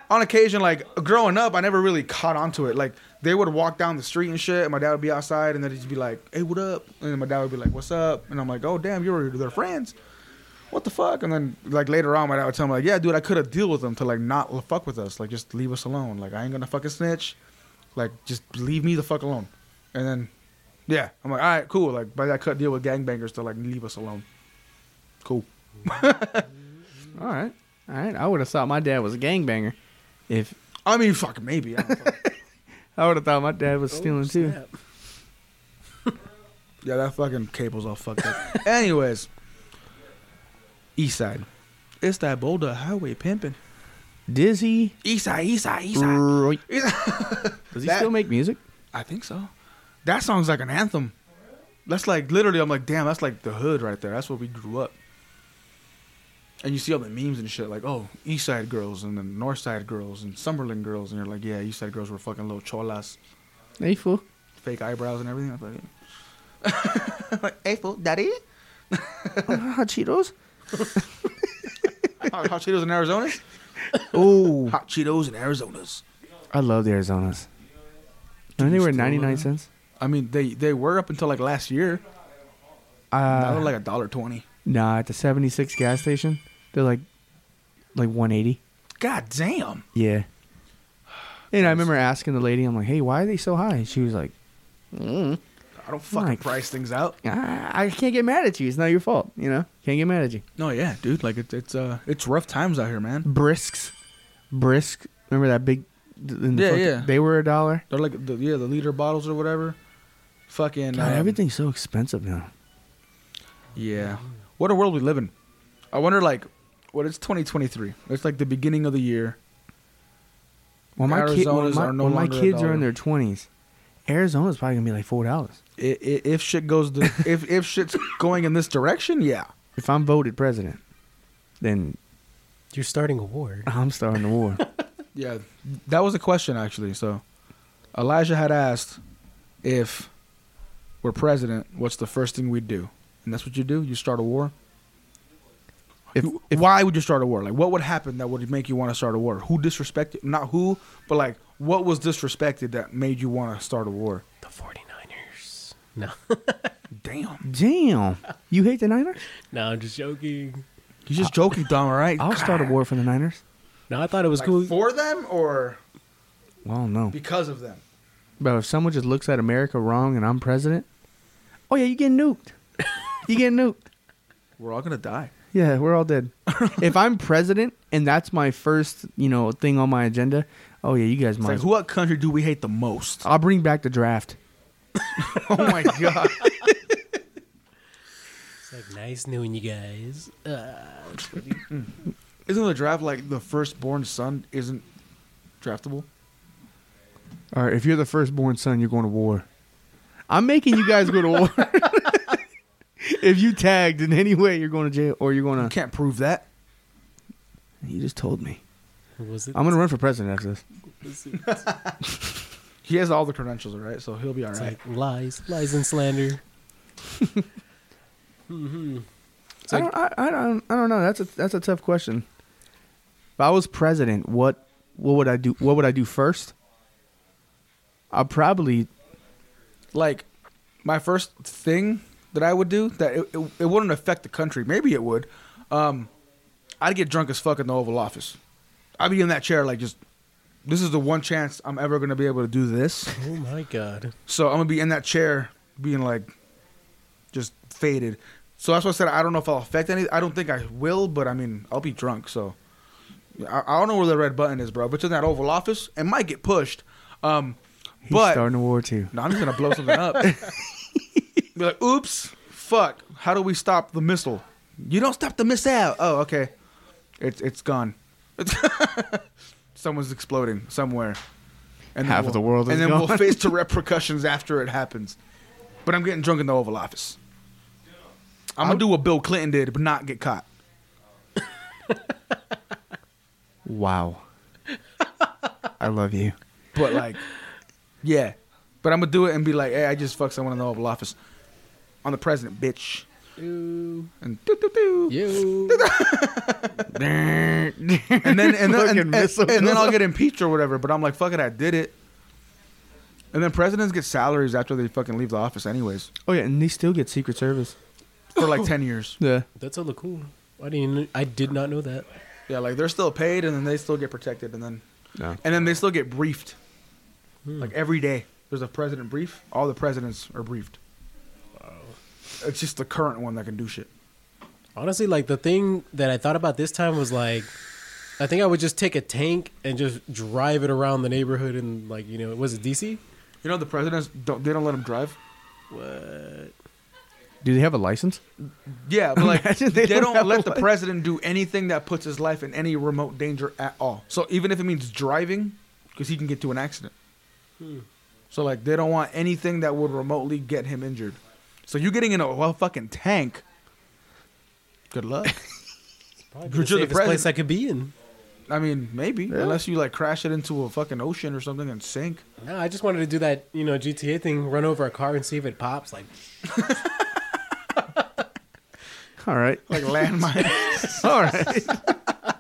[0.09, 2.75] on occasion, like growing up, I never really caught onto it.
[2.75, 5.55] Like they would walk down the street and shit, and my dad would be outside,
[5.55, 7.91] and then he'd be like, "Hey, what up?" And my dad would be like, "What's
[7.91, 9.93] up?" And I'm like, "Oh, damn, you're their friends."
[10.69, 11.23] What the fuck?
[11.23, 13.37] And then like later on, my dad would tell me like, "Yeah, dude, I could
[13.37, 15.19] have deal with them to like not fuck with us.
[15.19, 16.17] Like just leave us alone.
[16.17, 17.35] Like I ain't gonna fucking snitch.
[17.95, 19.47] Like just leave me the fuck alone."
[19.97, 20.29] And then,
[20.85, 23.55] yeah, I'm like, "All right, cool." Like, but I could deal with gangbangers to like
[23.57, 24.23] leave us alone.
[25.23, 25.43] Cool.
[25.89, 25.97] All
[27.19, 27.51] right,
[27.89, 28.15] all right.
[28.15, 29.73] I would have thought my dad was a gangbanger.
[30.29, 30.53] If
[30.85, 31.75] I mean, fuck, maybe.
[31.75, 31.99] I don't
[32.97, 34.53] I would have thought my dad was Oh, stealing too.
[36.83, 38.65] Yeah, that fucking cable's all fucked up.
[38.67, 39.27] Anyways,
[40.95, 41.43] East Side.
[42.01, 43.55] It's that Boulder Highway pimping.
[44.31, 44.93] Dizzy.
[45.03, 46.05] East Side, East Side, East Side.
[46.15, 46.57] Roy.
[46.69, 47.53] East Side.
[47.73, 48.57] Does he That- still make music?
[48.93, 49.49] I think so.
[50.07, 51.13] That song's like an anthem.
[51.85, 52.59] That's like literally.
[52.59, 54.11] I'm like, damn, that's like the hood right there.
[54.11, 54.91] That's where we grew up.
[56.63, 59.37] And you see all the memes and shit, like, oh, East Side girls and then
[59.37, 62.47] North Side girls and Summerlin girls, and you're like, yeah, East Side girls were fucking
[62.47, 63.17] little cholas,
[63.77, 64.23] Hey, fool.
[64.55, 65.51] fake eyebrows and everything.
[65.51, 65.81] I'm
[66.63, 68.31] like, like, hey, fool, daddy,
[68.91, 70.31] Hot Cheetos.
[72.31, 73.29] hot, hot Cheetos in Arizona.
[74.13, 76.03] Oh, Hot Cheetos in Arizona's.
[76.51, 77.47] I love the Arizonas.
[78.59, 79.69] And they were 99 love cents.
[80.01, 81.99] I mean, they they were up until like last year.
[83.11, 84.43] now they're Uh, like a dollar twenty.
[84.65, 86.39] nah, at the 76 gas station,
[86.73, 86.99] they're like
[87.95, 88.59] like 180.
[88.99, 89.83] God damn.
[89.93, 90.23] Yeah.
[91.53, 93.83] And I remember asking the lady, I'm like, hey, why are they so high?
[93.85, 94.31] She was like,
[94.93, 95.37] mm,
[95.87, 97.15] I don't fucking Like- price things out.
[97.23, 98.67] I, I can't get mad at you.
[98.67, 99.31] It's not your fault.
[99.37, 100.41] You know, can't get mad at you.
[100.57, 101.23] No, yeah, dude.
[101.23, 103.23] Like it's it's uh it's rough times out here, man.
[103.25, 103.91] Brisks,
[104.51, 105.05] brisk.
[105.29, 105.83] Remember that big?
[106.19, 107.01] in the Yeah, fucking- yeah.
[107.05, 107.83] They were a dollar.
[107.89, 109.75] They're like the yeah the liter bottles or whatever.
[110.47, 112.49] Fucking God, um, everything's so expensive now.
[113.75, 114.17] Yeah.
[114.57, 115.29] What a world we live in.
[115.93, 116.45] I wonder like
[116.91, 117.93] what it's 2023.
[118.09, 119.37] It's like the beginning of the year.
[120.97, 122.91] Well, my, kid, when my, are no when my longer a kids are in their
[122.93, 123.47] 20s,
[124.09, 125.61] Arizona's probably gonna be like four dollars.
[125.77, 129.45] I- i- If shit goes the if if shit's going in this direction, yeah.
[129.75, 130.79] If I'm voted president,
[131.61, 131.97] then
[132.73, 133.61] You're starting a war.
[133.67, 134.57] I'm starting a war.
[135.13, 135.39] Yeah,
[135.87, 136.93] that was a question actually.
[136.93, 137.21] So,
[137.97, 138.99] Elijah had asked
[139.63, 140.11] if
[141.01, 142.89] we're president, what's the first thing we'd do?
[143.25, 143.81] And that's what you do.
[143.83, 144.51] You start a war.
[146.15, 147.43] If, if Why would you start a war?
[147.43, 149.39] Like, what would happen that would make you want to start a war?
[149.39, 150.23] Who disrespected?
[150.23, 150.77] Not who,
[151.07, 154.23] but like, what was disrespected that made you want to start a war?
[154.41, 155.73] The 49ers.
[155.95, 156.11] No.
[157.03, 157.51] Damn.
[157.51, 158.17] damn,
[158.49, 159.19] you hate the Niners?
[159.51, 160.63] no, I'm just joking.
[161.07, 161.87] You're just joking, Dom.
[161.89, 162.19] All right.
[162.19, 163.41] I'll start a war for the Niners.
[163.89, 164.65] No, I thought it was Like, cool.
[164.65, 165.77] for them or
[166.65, 167.09] Well, no.
[167.09, 167.77] because of them.
[168.39, 170.85] But if someone just looks at America wrong and I'm president,
[171.71, 172.49] oh yeah, you get nuked.
[173.27, 173.75] you get nuked.
[174.59, 175.31] We're all gonna die.
[175.53, 176.29] Yeah, we're all dead.
[176.81, 180.45] if I'm president and that's my first, you know, thing on my agenda,
[180.83, 181.57] oh yeah, you guys It's might.
[181.57, 183.25] like, what country do we hate the most?
[183.25, 184.35] I'll bring back the draft.
[185.49, 186.29] oh my god.
[188.59, 190.29] It's like nice knowing you guys.
[190.45, 190.73] Uh.
[192.47, 194.81] Isn't the draft like the firstborn son isn't
[195.61, 196.03] draftable?
[197.55, 199.45] All right, if you're the firstborn son, you're going to war.
[200.29, 201.49] I'm making you guys go to war.
[203.23, 205.73] if you tagged in any way, you're going to jail or you're going You to.
[205.73, 206.47] can't prove that.
[207.83, 208.59] You just told me.
[209.17, 209.55] What was it?
[209.55, 210.57] I'm going to run for president after
[211.03, 211.27] this.
[212.83, 214.01] He has all the credentials, all right?
[214.01, 214.77] So he'll be all It's right.
[214.87, 216.41] like lies, lies and slander.
[218.47, 218.99] hmm
[219.61, 221.01] It's I like, don't, I, I don't, I don't know.
[221.01, 222.23] That's a that's a tough question.
[223.33, 225.51] If I was president, what what would I do?
[225.59, 226.53] What would I do first?
[228.11, 228.87] I'd probably
[229.93, 230.25] Like,
[230.83, 232.01] my first thing
[232.33, 234.63] that I would do that it, it, it wouldn't affect the country.
[234.63, 235.27] Maybe it would.
[235.71, 236.09] Um,
[236.79, 238.37] I'd get drunk as fuck in the Oval Office.
[238.99, 239.97] I'd be in that chair like just.
[240.65, 243.09] This is the one chance I'm ever gonna be able to do this.
[243.27, 244.13] oh my god.
[244.25, 245.49] So I'm gonna be in that chair,
[245.79, 246.29] being like,
[247.31, 248.17] just faded.
[248.57, 250.09] So that's why I said I don't know if I'll affect any.
[250.09, 252.27] I don't think I will, but I mean I'll be drunk.
[252.27, 252.55] So
[253.49, 254.89] I, I don't know where the red button is, bro.
[254.89, 256.83] But it's in that Oval Office, it might get pushed.
[257.23, 257.55] Um,
[258.07, 259.07] he's but starting a war too.
[259.13, 260.15] no, I'm just gonna blow something up.
[261.13, 263.03] be like, oops, fuck.
[263.15, 264.43] How do we stop the missile?
[264.89, 265.95] You don't stop the missile.
[265.99, 266.49] Oh, okay.
[267.19, 267.95] It's it's gone.
[269.75, 271.15] Someone's exploding somewhere.
[271.95, 275.17] And Half of the world is and then we'll face the repercussions after it happens.
[275.83, 277.17] But I'm getting drunk in the Oval Office.
[278.57, 280.45] I'm gonna do what Bill Clinton did, but not get caught.
[283.67, 284.17] Wow.
[285.79, 286.33] I love you.
[286.73, 287.15] But like,
[288.07, 288.33] yeah.
[288.81, 290.65] But I'm gonna do it and be like, hey, I just fucked someone in the
[290.65, 291.15] Oval Office.
[292.05, 293.03] On the president, bitch.
[293.37, 294.07] Ew.
[294.21, 295.09] And doo doo doo.
[295.11, 295.69] You.
[296.95, 297.01] and
[298.09, 299.15] and then and then and, and,
[299.49, 300.77] and then I'll get impeached or whatever.
[300.77, 301.93] But I'm like, fuck it, I did it.
[303.33, 306.61] And then presidents get salaries after they fucking leave the office, anyways, Oh yeah, and
[306.61, 307.75] they still get Secret Service.
[308.33, 309.17] for like ten years.
[309.19, 309.41] Yeah.
[309.59, 310.21] That's hella cool.
[310.63, 311.09] I didn't.
[311.13, 312.05] I did not know that.
[312.47, 314.81] Yeah, like they're still paid, and then they still get protected, and then
[315.19, 315.35] No.
[315.43, 316.55] and then they still get briefed.
[317.47, 317.61] Hmm.
[317.61, 319.41] Like every day, there's a president brief.
[319.53, 320.77] All the presidents are briefed.
[321.61, 321.71] Wow.
[322.45, 323.87] It's just the current one that can do shit.
[324.75, 327.43] Honestly, like the thing that I thought about this time was like,
[328.19, 331.55] I think I would just take a tank and just drive it around the neighborhood
[331.55, 332.97] and like you know, was it DC?
[333.43, 335.17] You know, the presidents don't they don't let them drive.
[335.69, 336.51] What?
[337.45, 338.19] Do they have a license?
[338.89, 340.59] Yeah, but like they, they don't don't, let the license.
[340.59, 344.03] president do anything that puts his life in any remote danger at all.
[344.09, 345.53] So even if it means driving,
[345.91, 346.91] because he can get to an accident.
[347.57, 347.79] Hmm.
[348.29, 351.13] So like they don't want anything that would remotely get him injured.
[351.65, 353.43] So you getting in a well fucking tank.
[354.91, 355.27] Good luck.
[356.31, 357.05] Probably the the safest president.
[357.07, 357.93] place I could be in.
[358.49, 359.39] I mean, maybe Yeah.
[359.39, 362.19] unless you like crash it into a fucking ocean or something and sink.
[362.45, 365.15] No, I just wanted to do that, you know, GTA thing, run over a car
[365.15, 365.91] and see if it pops.
[365.91, 366.05] Like,
[369.27, 369.59] All right.
[369.67, 371.03] Like landmine.
[371.03, 372.36] All right.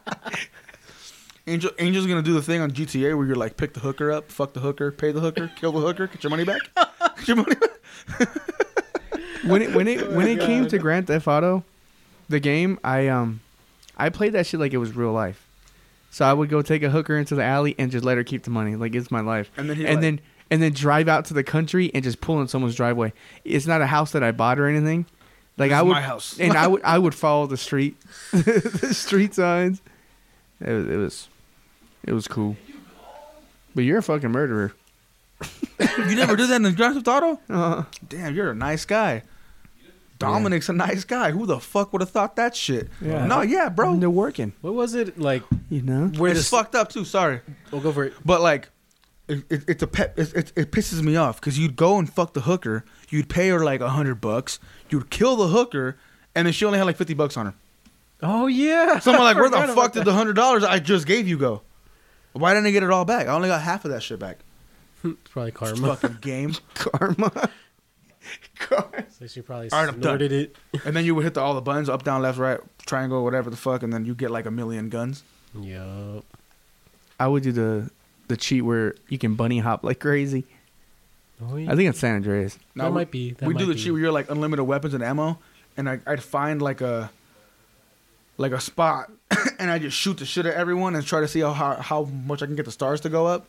[1.47, 4.31] Angel Angel's gonna do the thing on GTA where you're like pick the hooker up,
[4.31, 6.59] fuck the hooker, pay the hooker, kill the hooker, get your money back.
[7.17, 8.29] Get your money back.
[9.45, 11.63] when it when it when it came to Grand Theft Auto,
[12.29, 13.39] the game, I um,
[13.97, 15.47] I played that shit like it was real life.
[16.11, 18.43] So I would go take a hooker into the alley and just let her keep
[18.43, 19.49] the money, like it's my life.
[19.57, 20.19] And then he and like- then
[20.51, 23.13] and then drive out to the country and just pull in someone's driveway.
[23.43, 25.05] It's not a house that I bought or anything.
[25.57, 26.39] Like This I is would, my house.
[26.39, 27.97] and I would I would follow the street,
[28.31, 29.81] the street signs.
[30.61, 31.29] It was, it was
[32.07, 32.55] it was cool.
[33.75, 34.73] But you're a fucking murderer.
[35.79, 37.39] You never did that in Grand Theft Auto?
[37.47, 39.21] Uh, Damn, you're a nice guy.
[40.19, 41.29] Dominic's a nice guy.
[41.29, 42.89] Who the fuck would have thought that shit?
[43.01, 43.27] Yeah.
[43.27, 43.95] No, yeah, bro.
[43.97, 44.53] they're working.
[44.61, 45.19] what was it?
[45.19, 46.07] Like, You know.
[46.17, 46.49] where it's this?
[46.49, 47.05] fucked up too.
[47.05, 47.41] Sorry,
[47.71, 48.13] We'll go for it.
[48.25, 48.69] but like,
[49.27, 50.13] it, it, it's a pet.
[50.17, 52.83] It, it, it pisses me off because you'd go and fuck the hooker.
[53.09, 54.57] You'd pay her like a hundred bucks.
[54.89, 55.97] You'd kill the hooker,
[56.33, 57.53] and then she only had like fifty bucks on her.
[58.23, 58.97] Oh yeah.
[58.99, 61.37] So I'm like, where the fuck about did the hundred dollars I just gave you
[61.37, 61.61] go?
[62.37, 63.27] Why didn't I get it all back?
[63.27, 64.37] I only got half of that shit back.
[65.03, 65.95] It's probably karma.
[65.95, 66.55] Fucking game.
[66.73, 67.49] Karma.
[69.11, 70.01] So she probably All right, I'm done.
[70.03, 70.55] snorted it.
[70.85, 73.49] And then you would hit the, all the buttons up, down, left, right, triangle, whatever
[73.49, 75.23] the fuck, and then you get like a million guns.
[75.57, 76.25] Yup.
[77.19, 77.89] I would do the
[78.27, 80.43] the cheat where you can bunny hop like crazy.
[81.41, 81.71] Oh, yeah.
[81.71, 82.57] I think it's San Andreas.
[82.75, 83.31] that we- might be.
[83.31, 83.79] That we might do the be.
[83.79, 85.39] cheat where you're like unlimited weapons and ammo,
[85.77, 87.09] and I, I'd find like a
[88.37, 89.11] like a spot,
[89.59, 92.03] and I just shoot the shit at everyone and try to see how, how how
[92.03, 93.47] much I can get the stars to go up.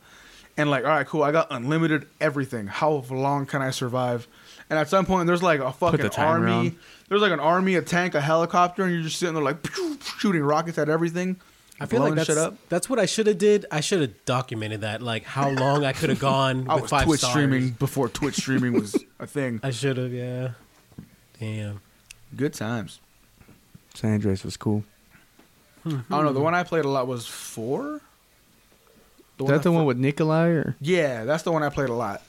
[0.57, 2.67] And like, all right, cool, I got unlimited everything.
[2.67, 4.27] How long can I survive?
[4.69, 6.51] And at some point, there's like a fucking the army.
[6.51, 6.77] on.
[7.07, 9.57] There's like an army, a tank, a helicopter, and you're just sitting there like
[10.19, 11.37] shooting rockets at everything.
[11.81, 12.55] I feel like that's up.
[12.67, 13.65] that's what I should have did.
[13.71, 16.91] I should have documented that, like how long I could have gone I with was
[16.91, 17.31] five Twitch stars.
[17.31, 19.61] streaming before Twitch streaming was a thing.
[19.63, 20.51] I should have, yeah.
[21.39, 21.79] Damn.
[22.35, 22.99] Good times.
[23.93, 24.83] San Andreas was cool.
[25.85, 26.33] I don't know.
[26.33, 28.01] The one I played a lot was four.
[29.39, 31.93] Is that the I one with Nikolai or Yeah, that's the one I played a
[31.93, 32.21] lot.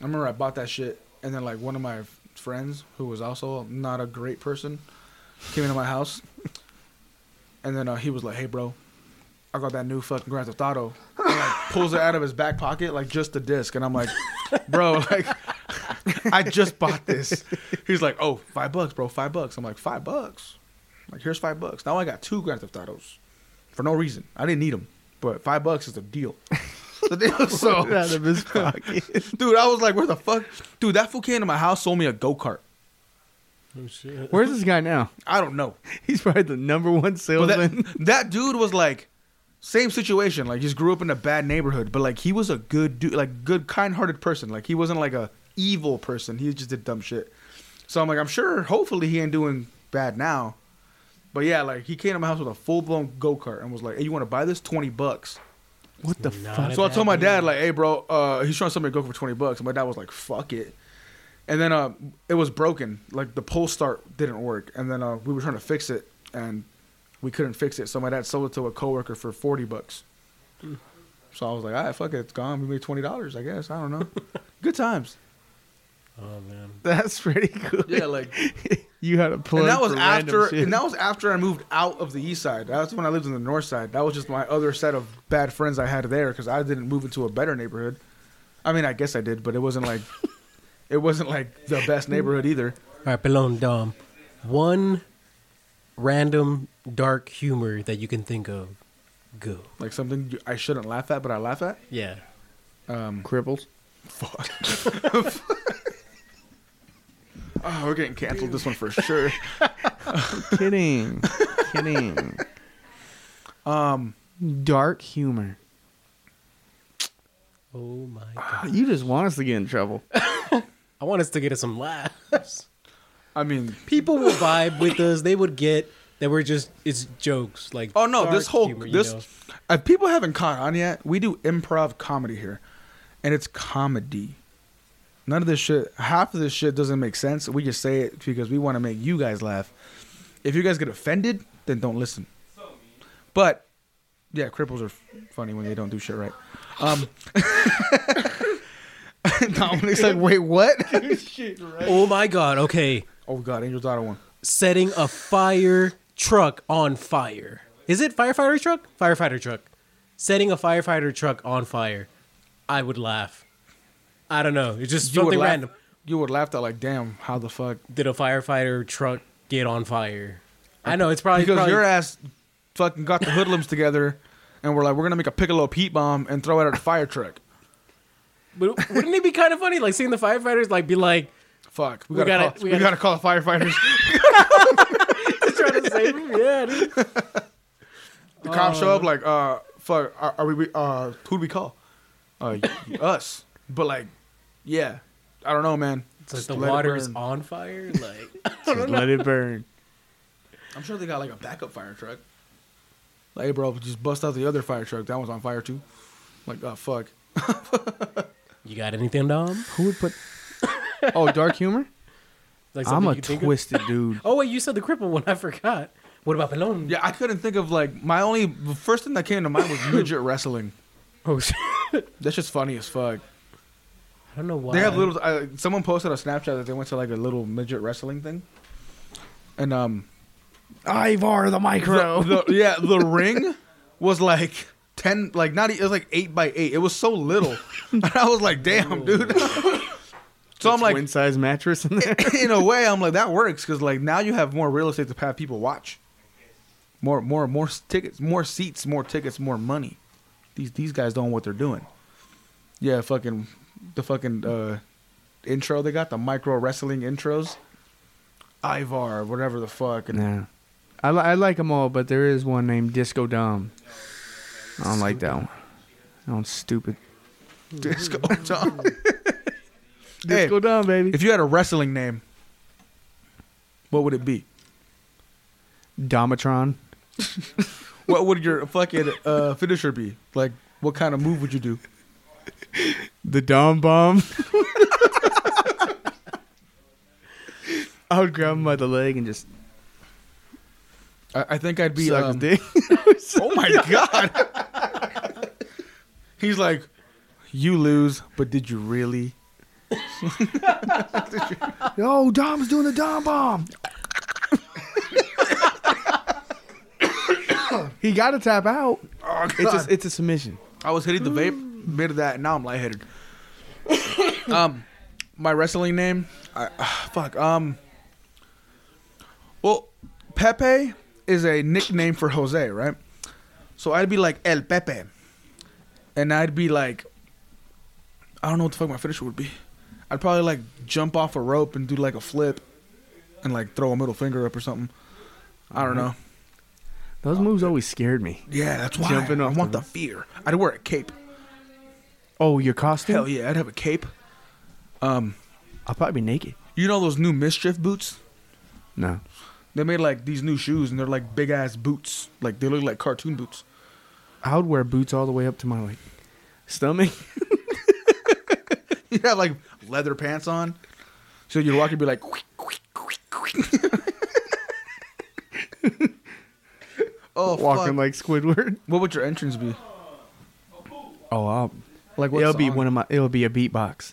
[0.00, 2.02] I remember I bought that shit, and then like one of my
[2.34, 4.78] friends, who was also not a great person,
[5.52, 6.22] came into my house,
[7.64, 8.72] and then uh, he was like, "Hey, bro,
[9.52, 12.32] I got that new fucking Grand Theft Auto." And, like, pulls it out of his
[12.32, 14.08] back pocket, like just the disc, and I'm like,
[14.68, 15.26] "Bro, like,
[16.32, 17.44] I just bought this."
[17.86, 20.56] He's like, "Oh, five bucks, bro, five bucks." I'm like, five bucks."
[21.10, 21.86] Like, here's five bucks.
[21.86, 23.18] Now I got two Grand Theft Autos
[23.70, 24.24] for no reason.
[24.36, 24.88] I didn't need them,
[25.20, 26.36] but five bucks is a deal.
[27.08, 27.48] the deal.
[27.48, 29.04] So, out of his pocket?
[29.38, 30.44] dude, I was like, where the fuck?
[30.80, 32.58] Dude, that fool came to my house, sold me a go kart.
[33.78, 34.32] Oh shit.
[34.32, 35.10] Where's this guy now?
[35.26, 35.74] I don't know.
[36.06, 37.76] He's probably the number one But salesman.
[37.76, 39.08] that, that dude was like,
[39.60, 40.46] same situation.
[40.46, 43.14] Like, just grew up in a bad neighborhood, but like, he was a good dude,
[43.14, 44.48] like, good, kind hearted person.
[44.48, 46.38] Like, he wasn't like a evil person.
[46.38, 47.32] He just did dumb shit.
[47.86, 50.54] So I'm like, I'm sure, hopefully, he ain't doing bad now.
[51.32, 53.72] But yeah, like, he came to my house with a full blown go kart and
[53.72, 54.60] was like, hey, you want to buy this?
[54.60, 55.38] 20 bucks.
[56.02, 56.72] what the Not fuck?
[56.72, 58.90] So I told my dad, like, hey, bro, uh, he's trying to sell me a
[58.90, 59.60] go kart for 20 bucks.
[59.60, 60.74] And my dad was like, fuck it.
[61.46, 61.92] And then uh,
[62.28, 63.00] it was broken.
[63.10, 64.70] Like, the pull start didn't work.
[64.74, 66.64] And then uh, we were trying to fix it, and
[67.22, 67.88] we couldn't fix it.
[67.88, 70.02] So my dad sold it to a coworker for 40 bucks.
[71.32, 72.18] So I was like, all right, fuck it.
[72.18, 72.60] It's gone.
[72.60, 73.70] We made $20, I guess.
[73.70, 74.06] I don't know.
[74.62, 75.16] Good times.
[76.20, 76.70] Oh man.
[76.82, 77.84] That's pretty cool.
[77.88, 78.32] Yeah, like,
[79.00, 79.62] you had a plug.
[79.62, 82.42] and that was for after, and that was after I moved out of the east
[82.42, 82.66] side.
[82.66, 83.92] That's when I lived in the north side.
[83.92, 86.88] That was just my other set of bad friends I had there because I didn't
[86.88, 87.98] move into a better neighborhood.
[88.64, 90.00] I mean, I guess I did, but it wasn't like,
[90.88, 92.74] it wasn't like the best neighborhood either.
[93.06, 93.94] All right, Pelon Dom.
[94.42, 95.02] One
[95.96, 98.68] random dark humor that you can think of.
[99.38, 99.58] Go.
[99.78, 101.78] Like something I shouldn't laugh at, but I laugh at.
[101.90, 102.16] Yeah.
[102.88, 103.66] Um, cripples.
[104.04, 105.54] fuck.
[107.64, 109.32] Oh, we're getting canceled this one for sure.
[110.58, 111.22] kidding,
[111.72, 112.38] kidding.
[113.66, 114.14] Um,
[114.62, 115.58] Dark humor.
[117.74, 118.74] Oh my god.
[118.74, 120.02] You just want us to get in trouble.
[120.14, 122.68] I want us to get us some laughs.
[123.36, 125.22] I mean, People will vibe with us.
[125.22, 127.72] They would get that we're just it's jokes.
[127.74, 129.54] Like oh no, this whole humor, you this know?
[129.70, 132.60] if people haven't caught on yet, we do improv comedy here,
[133.22, 134.34] and it's comedy.
[135.28, 137.50] None of this shit, half of this shit doesn't make sense.
[137.50, 139.70] We just say it because we want to make you guys laugh.
[140.42, 142.24] If you guys get offended, then don't listen.
[143.34, 143.66] But
[144.32, 144.88] yeah, cripples are
[145.30, 146.32] funny when they don't do shit right.
[146.80, 147.06] Um,
[149.52, 150.82] Dominic's like, wait, what?
[151.80, 152.56] Oh my god.
[152.56, 153.04] Okay.
[153.28, 154.18] oh god, Angel's Auto one.
[154.40, 157.60] Setting a fire truck on fire.
[157.86, 158.88] Is it firefighter truck?
[158.98, 159.60] Firefighter truck.
[160.16, 162.08] Setting a firefighter truck on fire.
[162.66, 163.44] I would laugh.
[164.30, 164.76] I don't know.
[164.78, 165.48] It's just You something laugh.
[165.48, 165.70] random.
[166.06, 167.78] You would laugh at like, damn, how the fuck?
[167.92, 170.40] Did a firefighter truck get on fire?
[170.84, 172.16] I know it's probably because probably, your ass
[172.74, 174.18] fucking got the hoodlums together,
[174.62, 176.78] and we're like, we're gonna make a piccolo Pete bomb and throw it at a
[176.78, 177.40] fire truck.
[178.56, 181.30] But wouldn't it be kind of funny, like seeing the firefighters like be like
[181.70, 183.72] Fuck, we, We gotta, gotta- call, we we, gotta- gotta call the firefighters.
[185.56, 186.30] trying to save him?
[186.36, 186.90] Yeah, dude.
[188.42, 190.68] the cops show up like, uh, fuck, are, are we?
[190.74, 191.76] Uh, who do we call?
[192.40, 192.58] Uh,
[193.00, 193.44] us.
[193.68, 194.06] But like,
[194.68, 194.98] yeah,
[195.44, 196.04] I don't know, man.
[196.22, 197.90] It's like Just the water is on fire.
[198.00, 199.64] Like Just let it burn.
[200.76, 202.18] I'm sure they got like a backup fire truck.
[203.34, 205.06] Like, hey, bro, just bust out the other fire truck.
[205.06, 205.80] That one's on fire too.
[206.46, 207.06] Like, oh fuck.
[208.64, 209.54] you got anything, Dom?
[209.76, 210.12] Who would put?
[211.14, 211.86] Oh, dark humor.
[212.74, 213.24] Like I'm a you of?
[213.40, 214.20] twisted dude.
[214.24, 215.22] Oh wait, you said the cripple one.
[215.28, 215.90] I forgot.
[216.24, 216.90] What about the Pelon?
[216.90, 219.70] Yeah, I couldn't think of like my only the first thing that came to mind
[219.70, 220.72] was midget wrestling.
[221.24, 221.56] Oh shit.
[222.20, 223.20] That's just funny as fuck.
[224.38, 224.74] I don't know why.
[224.74, 225.18] They have little.
[225.20, 228.42] Uh, someone posted a Snapchat that they went to like a little midget wrestling thing,
[229.56, 230.08] and um,
[230.86, 232.22] Ivar the micro.
[232.22, 233.56] the, the- yeah, the ring
[233.98, 234.52] was like
[234.94, 235.70] ten, like not.
[235.70, 236.72] It was like eight by eight.
[236.72, 237.56] It was so little,
[237.90, 239.34] and I was like, damn, dude.
[240.60, 242.16] So I'm like, twin size mattress in there.
[242.42, 245.06] in a way, I'm like that works because like now you have more real estate
[245.06, 246.00] to have people watch.
[247.00, 249.98] More, more, more tickets, more seats, more tickets, more money.
[250.56, 251.86] These these guys don't know what they're doing.
[252.80, 253.46] Yeah, fucking
[253.94, 254.78] the fucking uh,
[255.44, 257.56] intro they got the micro wrestling intros.
[258.64, 260.44] Ivar, whatever the fuck, and Nah.
[261.02, 263.70] I, li- I like them all, but there is one named Disco Dom.
[264.80, 265.48] I don't like that one.
[266.26, 266.96] That one's stupid.
[267.78, 268.80] Disco Dom.
[270.26, 271.10] Hey, Disco Dom, baby.
[271.14, 272.22] if you had a wrestling name,
[273.90, 274.44] what would it be?
[276.00, 276.74] Domatron.
[278.06, 280.16] What would your fucking uh, finisher be?
[280.34, 280.50] Like,
[280.80, 281.78] what kind of move would you do?
[283.24, 284.22] The Dom Bomb.
[288.10, 289.46] I would grab him by the leg and just
[291.34, 292.60] I, I think I'd be suck um, his dick.
[293.40, 295.50] Oh my god.
[296.38, 296.88] He's like,
[297.52, 299.34] you lose, but did you really?
[301.96, 303.66] Yo, Dom's doing the Dom Bomb.
[308.00, 309.00] he got to tap out.
[309.22, 310.56] Oh It's a, it's a submission.
[310.84, 313.02] I was hitting the vape, mid of that, and now I'm lightheaded.
[314.48, 314.84] um,
[315.36, 317.36] my wrestling name, I, ah, fuck.
[317.36, 317.78] Um,
[319.62, 319.88] well,
[320.34, 320.94] Pepe
[321.26, 322.94] is a nickname for Jose, right?
[323.76, 325.02] So I'd be like El Pepe,
[326.16, 327.04] and I'd be like,
[328.42, 329.50] I don't know what the fuck my finisher would be.
[330.10, 332.60] I'd probably like jump off a rope and do like a flip,
[333.44, 334.90] and like throw a middle finger up or something.
[335.70, 336.14] I don't know.
[337.22, 338.42] Those moves always scared me.
[338.50, 340.26] Yeah, that's why Jumping I off want the the fear.
[340.46, 341.10] I'd wear a cape.
[342.40, 343.14] Oh, your costume?
[343.14, 344.06] Hell yeah, I'd have a cape.
[345.02, 345.34] Um,
[345.86, 346.54] I'll probably be naked.
[346.76, 348.18] you know those new MSCHF boots?
[348.96, 349.20] No.
[349.74, 352.28] They made like these new shoes, and they're like big ass boots.
[352.40, 353.64] Like they look like cartoon boots.
[354.42, 355.98] I would wear boots all the way up to my like
[356.66, 357.10] stomach.
[359.10, 359.52] You have like
[359.88, 360.74] leather pants on,
[361.48, 363.54] so you'd walk and be like, "Quick, quick, quick, quick."
[367.34, 367.96] oh, walking fuck.
[367.96, 368.76] like Squidward.
[368.86, 369.74] what would your entrance be?
[371.32, 371.70] Oh, I'll,
[372.18, 373.06] Like what it'll be one of my.
[373.08, 374.12] It'll be a beatbox.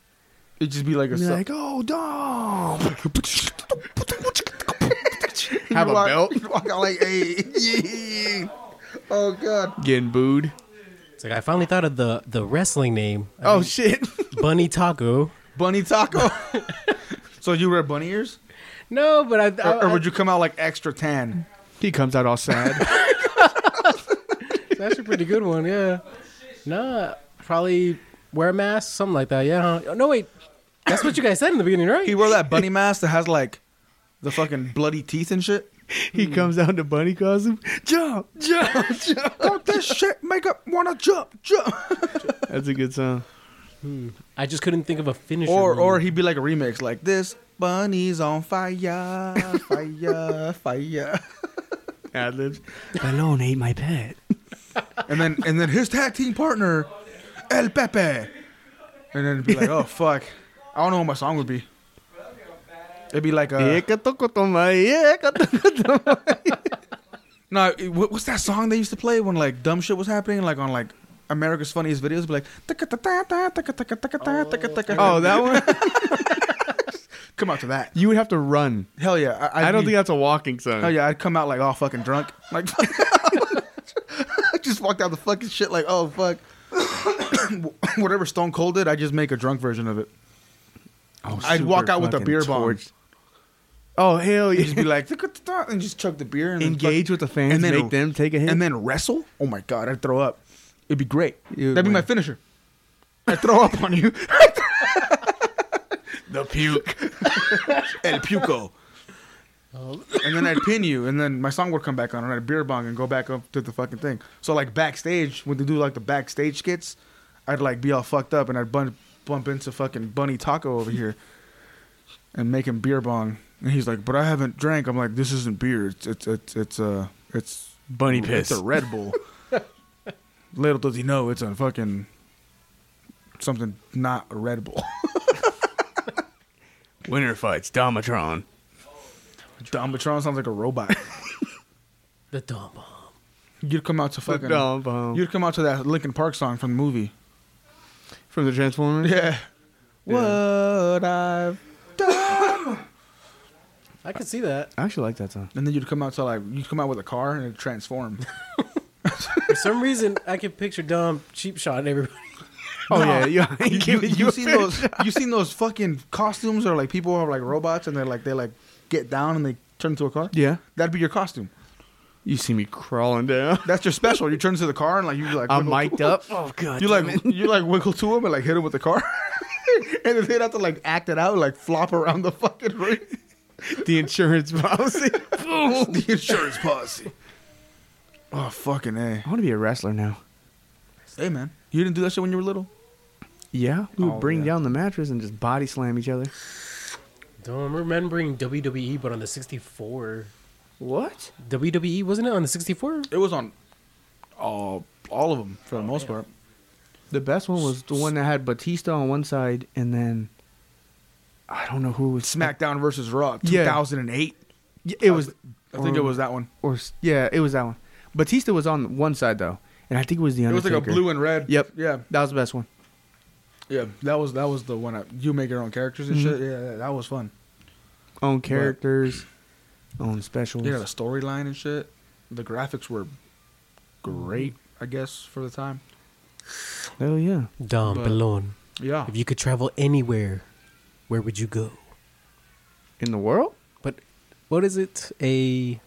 [0.60, 2.80] It'd just be like a Be like, oh, Dom.
[5.70, 6.50] You Have a walk- belt.
[6.50, 8.48] walk out like, hey, yeah.
[9.12, 9.84] Oh god.
[9.84, 10.52] Getting booed.
[11.14, 13.28] It's like I finally thought of the the wrestling name.
[13.40, 14.08] I Oh think shit.
[14.42, 15.30] Bunny Taco.
[15.58, 16.30] Bunny taco.
[17.40, 18.40] so you wear bunny ears,
[18.90, 21.46] No, but I, I, or, or would you come out like extra tan?
[21.80, 22.72] he comes out all sad.
[24.78, 26.00] That's a pretty good one, yeah.
[26.66, 27.14] Nah,
[27.46, 28.00] probably
[28.34, 29.42] wear a mask, something like that.
[29.42, 29.82] Yeah.
[29.88, 30.28] Oh, no, wait.
[30.86, 32.08] That's what you guys said in the beginning, right?
[32.08, 33.60] He wore that bunny mask that has like
[34.22, 35.72] the fucking bloody teeth and shit.
[36.14, 36.34] he hmm.
[36.34, 37.60] comes out in a bunny costume.
[37.84, 39.38] Jump, jump, jump.
[39.40, 41.74] Don't this shit make up wanna jump, jump.
[42.50, 43.24] That's a good song.
[43.82, 44.10] Hmm.
[44.36, 45.52] I just couldn't think of a finisher.
[45.52, 45.84] Or move.
[45.84, 47.36] or he'd be like a remix like this.
[47.60, 49.36] Bunny's on fire,
[49.68, 51.20] fire, fire.
[52.14, 52.62] Ad libs.
[52.94, 54.16] Balone ate my pet.
[55.08, 56.86] And then and then his tag team partner,
[57.52, 58.00] El Pepe.
[58.00, 58.30] And
[59.26, 60.24] then it'd be like, oh fuck.
[60.76, 61.64] I don't know what my song would be.
[63.10, 63.60] It'd be like uh
[67.52, 70.42] No, it- what's that song they used to play when like dumb shit was happening,
[70.42, 70.88] like on like
[71.30, 72.28] America's Funniest Videos?
[72.28, 72.46] Be like,
[75.00, 75.62] Oh, that one?
[77.38, 77.92] come out to that.
[77.96, 78.88] You would have to run.
[79.00, 79.50] Hell yeah!
[79.54, 80.82] I, I don't be- think that's a walking song.
[80.82, 81.06] Hell yeah!
[81.08, 82.66] I'd come out like all fucking drunk, like
[84.62, 86.38] just walked out the fucking shit like, oh fuck.
[87.98, 90.10] Whatever Stone Cold did, I just make a drunk version of it.
[91.24, 92.62] Oh, I'd super walk out with a fucking beer bomb.
[92.64, 92.92] torched.
[93.98, 94.66] Oh hell You yeah!
[94.66, 97.54] just be like, and just chug the beer and then Engage fuck- with the fans,
[97.54, 98.50] and then- make them take a hit.
[98.50, 99.24] and then wrestle.
[99.40, 100.40] Oh my god, I'd throw up.
[100.90, 101.38] It'd be great.
[101.56, 102.06] You That'd be my win.
[102.08, 102.38] finisher.
[103.28, 104.12] I'd throw up on you.
[106.30, 106.96] the puke.
[108.04, 108.72] El Puco.
[109.76, 112.46] And then I'd pin you, and then my song would come back on, and I'd
[112.46, 114.22] beer bong and go back up to the fucking thing.
[114.42, 116.96] So like backstage, when they do like the backstage skits,
[117.48, 118.96] I'd like be all fucked up, and I'd bump
[119.26, 121.16] bump into fucking Bunny Taco over here,
[122.34, 125.32] and make him beer bong, and he's like, "But I haven't drank." I'm like, "This
[125.32, 125.88] isn't beer.
[125.88, 128.52] It's it's it's it's uh it's Bunny piss.
[128.52, 129.14] It's a Red Bull."
[130.54, 132.08] Little does he know it's a fucking
[133.40, 134.82] something not a Red Bull.
[137.08, 138.44] Winner fights Domatron.
[139.72, 140.96] Domatron sounds like a robot.
[142.32, 142.84] the dumb bomb.
[143.62, 144.50] You'd come out to fucking.
[144.50, 145.16] Dom bomb.
[145.16, 147.12] You'd come out to that Linkin Park song from the movie.
[148.30, 149.10] From the Transformers.
[149.10, 149.38] Yeah.
[150.04, 151.60] What I've
[151.98, 152.80] done.
[154.04, 154.72] I could see that.
[154.78, 155.50] I actually like that song.
[155.56, 157.58] And then you'd come out to like you'd come out with a car and it'd
[157.58, 158.20] transform.
[159.48, 162.14] For some reason, I can picture dumb cheap shot and everybody.
[162.92, 163.56] Oh yeah, yeah.
[163.66, 164.80] You, you, you seen those?
[165.04, 168.34] You seen those fucking costumes or like people have like robots and they're like they
[168.34, 168.52] like
[168.90, 170.30] get down and they turn into a car?
[170.34, 170.58] Yeah.
[170.76, 171.50] That'd be your costume.
[172.24, 173.60] You see me crawling down.
[173.68, 174.32] That's your special.
[174.32, 176.24] You turn into the car and like you like I'm wiggle mic'd up.
[176.32, 176.82] Oh god.
[176.82, 179.04] You like you like wiggle to him and like hit him with the car,
[180.06, 183.00] and then they'd have to like act it out, like flop around the fucking ring.
[183.86, 185.10] the insurance policy.
[185.32, 187.12] the insurance policy.
[188.34, 189.22] Oh fucking a!
[189.26, 190.18] I want to be a wrestler now.
[191.16, 192.68] Hey man, you didn't do that shit when you were little.
[193.52, 194.46] Yeah, we would Oh, bring yeah.
[194.54, 196.26] down the mattress and just body slam each other.
[197.46, 200.26] Don't remembering WWE, but on the 64.
[200.80, 201.32] What?
[201.48, 203.04] WWE wasn't it on the 64?
[203.12, 203.52] It was on
[204.38, 206.26] all all of them for the oh, most part.
[207.12, 210.30] The best one was the one that had Batista on one side, and then
[211.48, 213.64] I don't know who was SmackDown versus Raw, Yeah.
[213.66, 214.36] 2008.
[214.84, 215.32] Yeah, It was,
[215.72, 216.50] I think it was that one.
[216.64, 217.76] or yeah, it was that one.
[218.16, 219.60] Batista was on one side though,
[219.92, 220.54] and I think it was the other.
[220.54, 221.48] It was like a blue and red.
[221.48, 221.74] Yep.
[221.76, 222.00] Yeah.
[222.10, 222.66] That was the best one.
[223.70, 223.86] Yeah.
[224.04, 224.94] That was that was the one.
[224.94, 226.24] That, you make your own characters and Mhm.
[226.24, 226.40] shit.
[226.40, 227.32] Yeah, that was fun.
[228.22, 229.26] Own characters,
[230.00, 230.66] own specials.
[230.66, 231.92] Yeah, the storyline and shit.
[232.32, 233.08] The graphics were
[234.04, 235.82] great, I guess, for the time.
[237.00, 237.46] Hell yeah.
[237.66, 239.06] Dom But- Yeah.
[239.08, 240.44] If you could travel anywhere,
[241.08, 241.72] where would you go?
[243.00, 243.56] In the world?
[243.82, 243.96] But
[244.50, 245.12] what is it?
[245.22, 245.80] A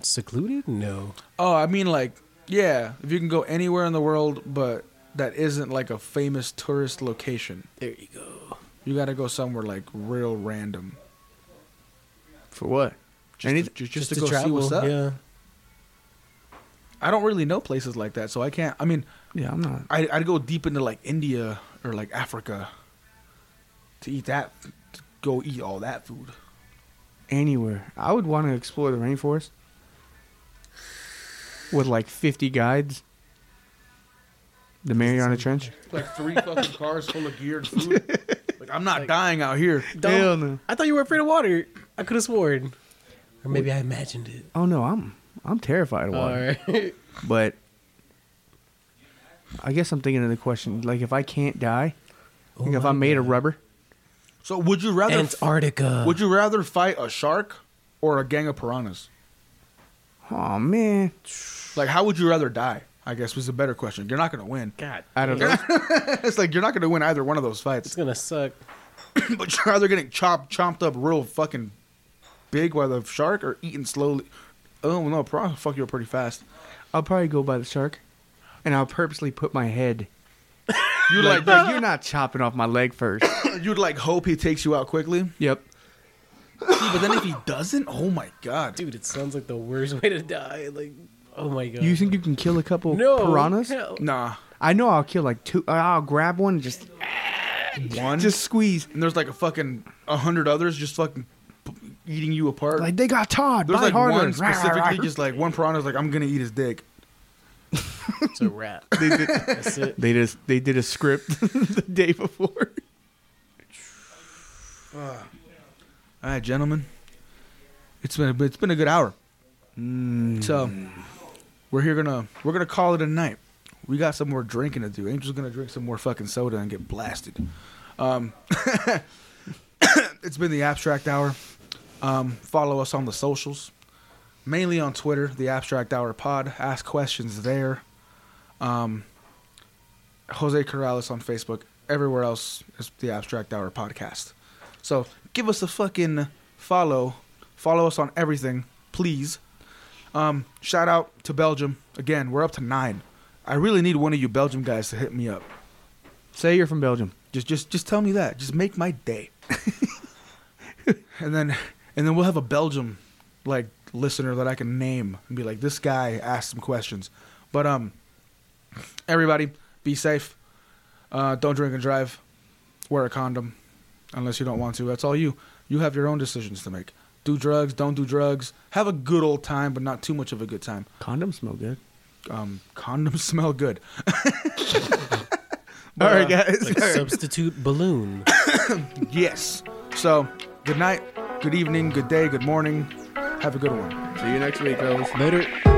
[0.00, 0.68] secluded?
[0.68, 1.14] No.
[1.38, 2.12] Oh, I mean, like,
[2.46, 4.84] yeah, if you can go anywhere in the world, but
[5.16, 8.56] that isn't like a famous tourist location, There you go.
[8.84, 10.96] you got to go somewhere like real random.
[12.50, 12.94] For what?
[13.38, 14.84] Just, Any- to, just, just to, go see what's up.
[14.84, 15.10] Yeah.
[17.00, 18.74] I don't really know places like that, so I can't.
[18.80, 19.04] I mean,
[19.34, 19.82] Yeah, I'm not.
[19.90, 22.68] I, I'd go deep into like India or like Africa
[24.00, 24.52] to eat that,
[24.94, 26.28] to go eat all that food.
[27.28, 27.92] Anywhere.
[27.96, 29.50] I would want to explore the rainforest
[31.72, 33.02] with like 50 guides.
[34.86, 35.70] The Mariana Trench.
[35.92, 38.02] Like three fucking cars full of geared food.
[38.58, 39.84] Like I'm not dying out here.
[39.98, 40.58] Dom, Hell no.
[40.68, 41.66] I thought you were afraid of water.
[41.98, 42.72] I could have sworn.
[43.44, 44.44] Or maybe I imagined it.
[44.54, 45.14] Oh no, I'm
[45.44, 46.58] I'm terrified of water.
[46.68, 46.94] Alright.
[47.26, 47.54] But
[49.62, 51.94] I guess I'm thinking of the question like if I can't die,
[52.58, 53.56] oh like if my I'm made of rubber,
[54.42, 56.04] So would you rather Antarctica.
[56.06, 57.56] would you rather fight a shark
[58.00, 59.08] or a gang of piranhas?
[60.30, 61.10] oh man,
[61.74, 62.82] Like how would you rather die?
[63.06, 64.08] I guess was a better question.
[64.08, 64.72] You're not gonna win.
[64.76, 65.04] God.
[65.14, 65.54] I don't know.
[66.24, 67.86] it's like you're not gonna win either one of those fights.
[67.86, 68.52] It's gonna suck.
[69.38, 71.70] but you're either getting chopped chomped up real fucking
[72.50, 74.24] big by the shark or eating slowly.
[74.82, 76.42] Oh no, piranha fuck you up pretty fast.
[76.92, 78.00] I'll probably go by the shark,
[78.64, 80.08] and I'll purposely put my head.
[81.12, 83.24] You'd Like, like, like, you're not chopping off my leg first.
[83.62, 85.30] you'd like hope he takes you out quickly.
[85.38, 85.62] Yep.
[86.58, 90.02] See, but then if he doesn't, oh my god, Dude, it sounds like the worst
[90.02, 90.68] way to die.
[90.72, 90.94] Like,
[91.36, 91.82] oh my god.
[91.84, 93.68] You think you can kill a couple no piranhas?
[93.68, 93.96] hell.
[94.00, 94.34] nah.
[94.60, 95.62] I know I'll kill like two.
[95.68, 96.88] I'll grab one and just
[97.96, 98.88] One, just squeeze.
[98.92, 101.26] and there's like a fucking a hundred others just fucking
[101.64, 101.72] p-
[102.06, 102.80] eating you apart.
[102.80, 103.66] Like they got Todd.
[103.66, 104.12] there's Bite like harder.
[104.14, 105.04] one Rah, rah, specifically, rah.
[105.04, 106.82] just like one piranha's like I'm gonna eat his dick.
[108.22, 108.84] It's a wrap.
[109.00, 110.00] They did, That's it.
[110.00, 112.70] they just they did a script the day before.
[114.94, 115.12] All
[116.22, 116.86] right, gentlemen,
[118.02, 119.12] it's been a, it's been a good hour.
[119.78, 120.42] Mm.
[120.42, 120.70] So
[121.70, 123.38] we're here gonna we're gonna call it a night.
[123.86, 125.08] We got some more drinking to do.
[125.08, 127.36] Angel's gonna drink some more fucking soda and get blasted.
[127.98, 128.32] Um,
[130.22, 131.34] it's been the abstract hour.
[132.02, 133.72] Um, follow us on the socials,
[134.44, 136.52] mainly on Twitter, the Abstract Hour Pod.
[136.58, 137.82] Ask questions there.
[138.60, 139.04] Um,
[140.30, 141.62] Jose Corrales on Facebook.
[141.88, 144.32] Everywhere else is the Abstract Hour Podcast.
[144.82, 147.14] So give us a fucking follow.
[147.54, 149.38] Follow us on everything, please.
[150.16, 151.76] Um, shout out to Belgium.
[151.98, 153.02] Again, we're up to nine.
[153.44, 155.42] I really need one of you Belgium guys to hit me up.
[156.32, 157.12] Say you're from Belgium.
[157.32, 158.38] Just just just tell me that.
[158.38, 159.28] Just make my day.
[160.86, 161.54] and then
[161.96, 162.96] and then we'll have a Belgium
[163.44, 167.10] like listener that I can name and be like, this guy asked some questions.
[167.52, 167.92] But um
[169.06, 169.50] everybody,
[169.84, 170.34] be safe.
[171.12, 172.18] Uh, don't drink and drive.
[172.88, 173.54] Wear a condom.
[174.14, 174.84] Unless you don't want to.
[174.84, 175.36] That's all you.
[175.68, 176.94] You have your own decisions to make.
[177.26, 178.52] Do drugs, don't do drugs.
[178.70, 180.86] Have a good old time, but not too much of a good time.
[181.00, 181.76] Condoms smell good.
[182.30, 183.80] Um, condoms smell good.
[186.00, 186.62] All right, guys.
[186.62, 188.24] Like substitute balloon.
[189.10, 189.64] Yes.
[189.96, 190.28] So,
[190.64, 191.02] good night,
[191.40, 192.86] good evening, good day, good morning.
[193.40, 193.90] Have a good one.
[194.18, 195.12] See you next week, fellas.
[195.18, 195.75] Later.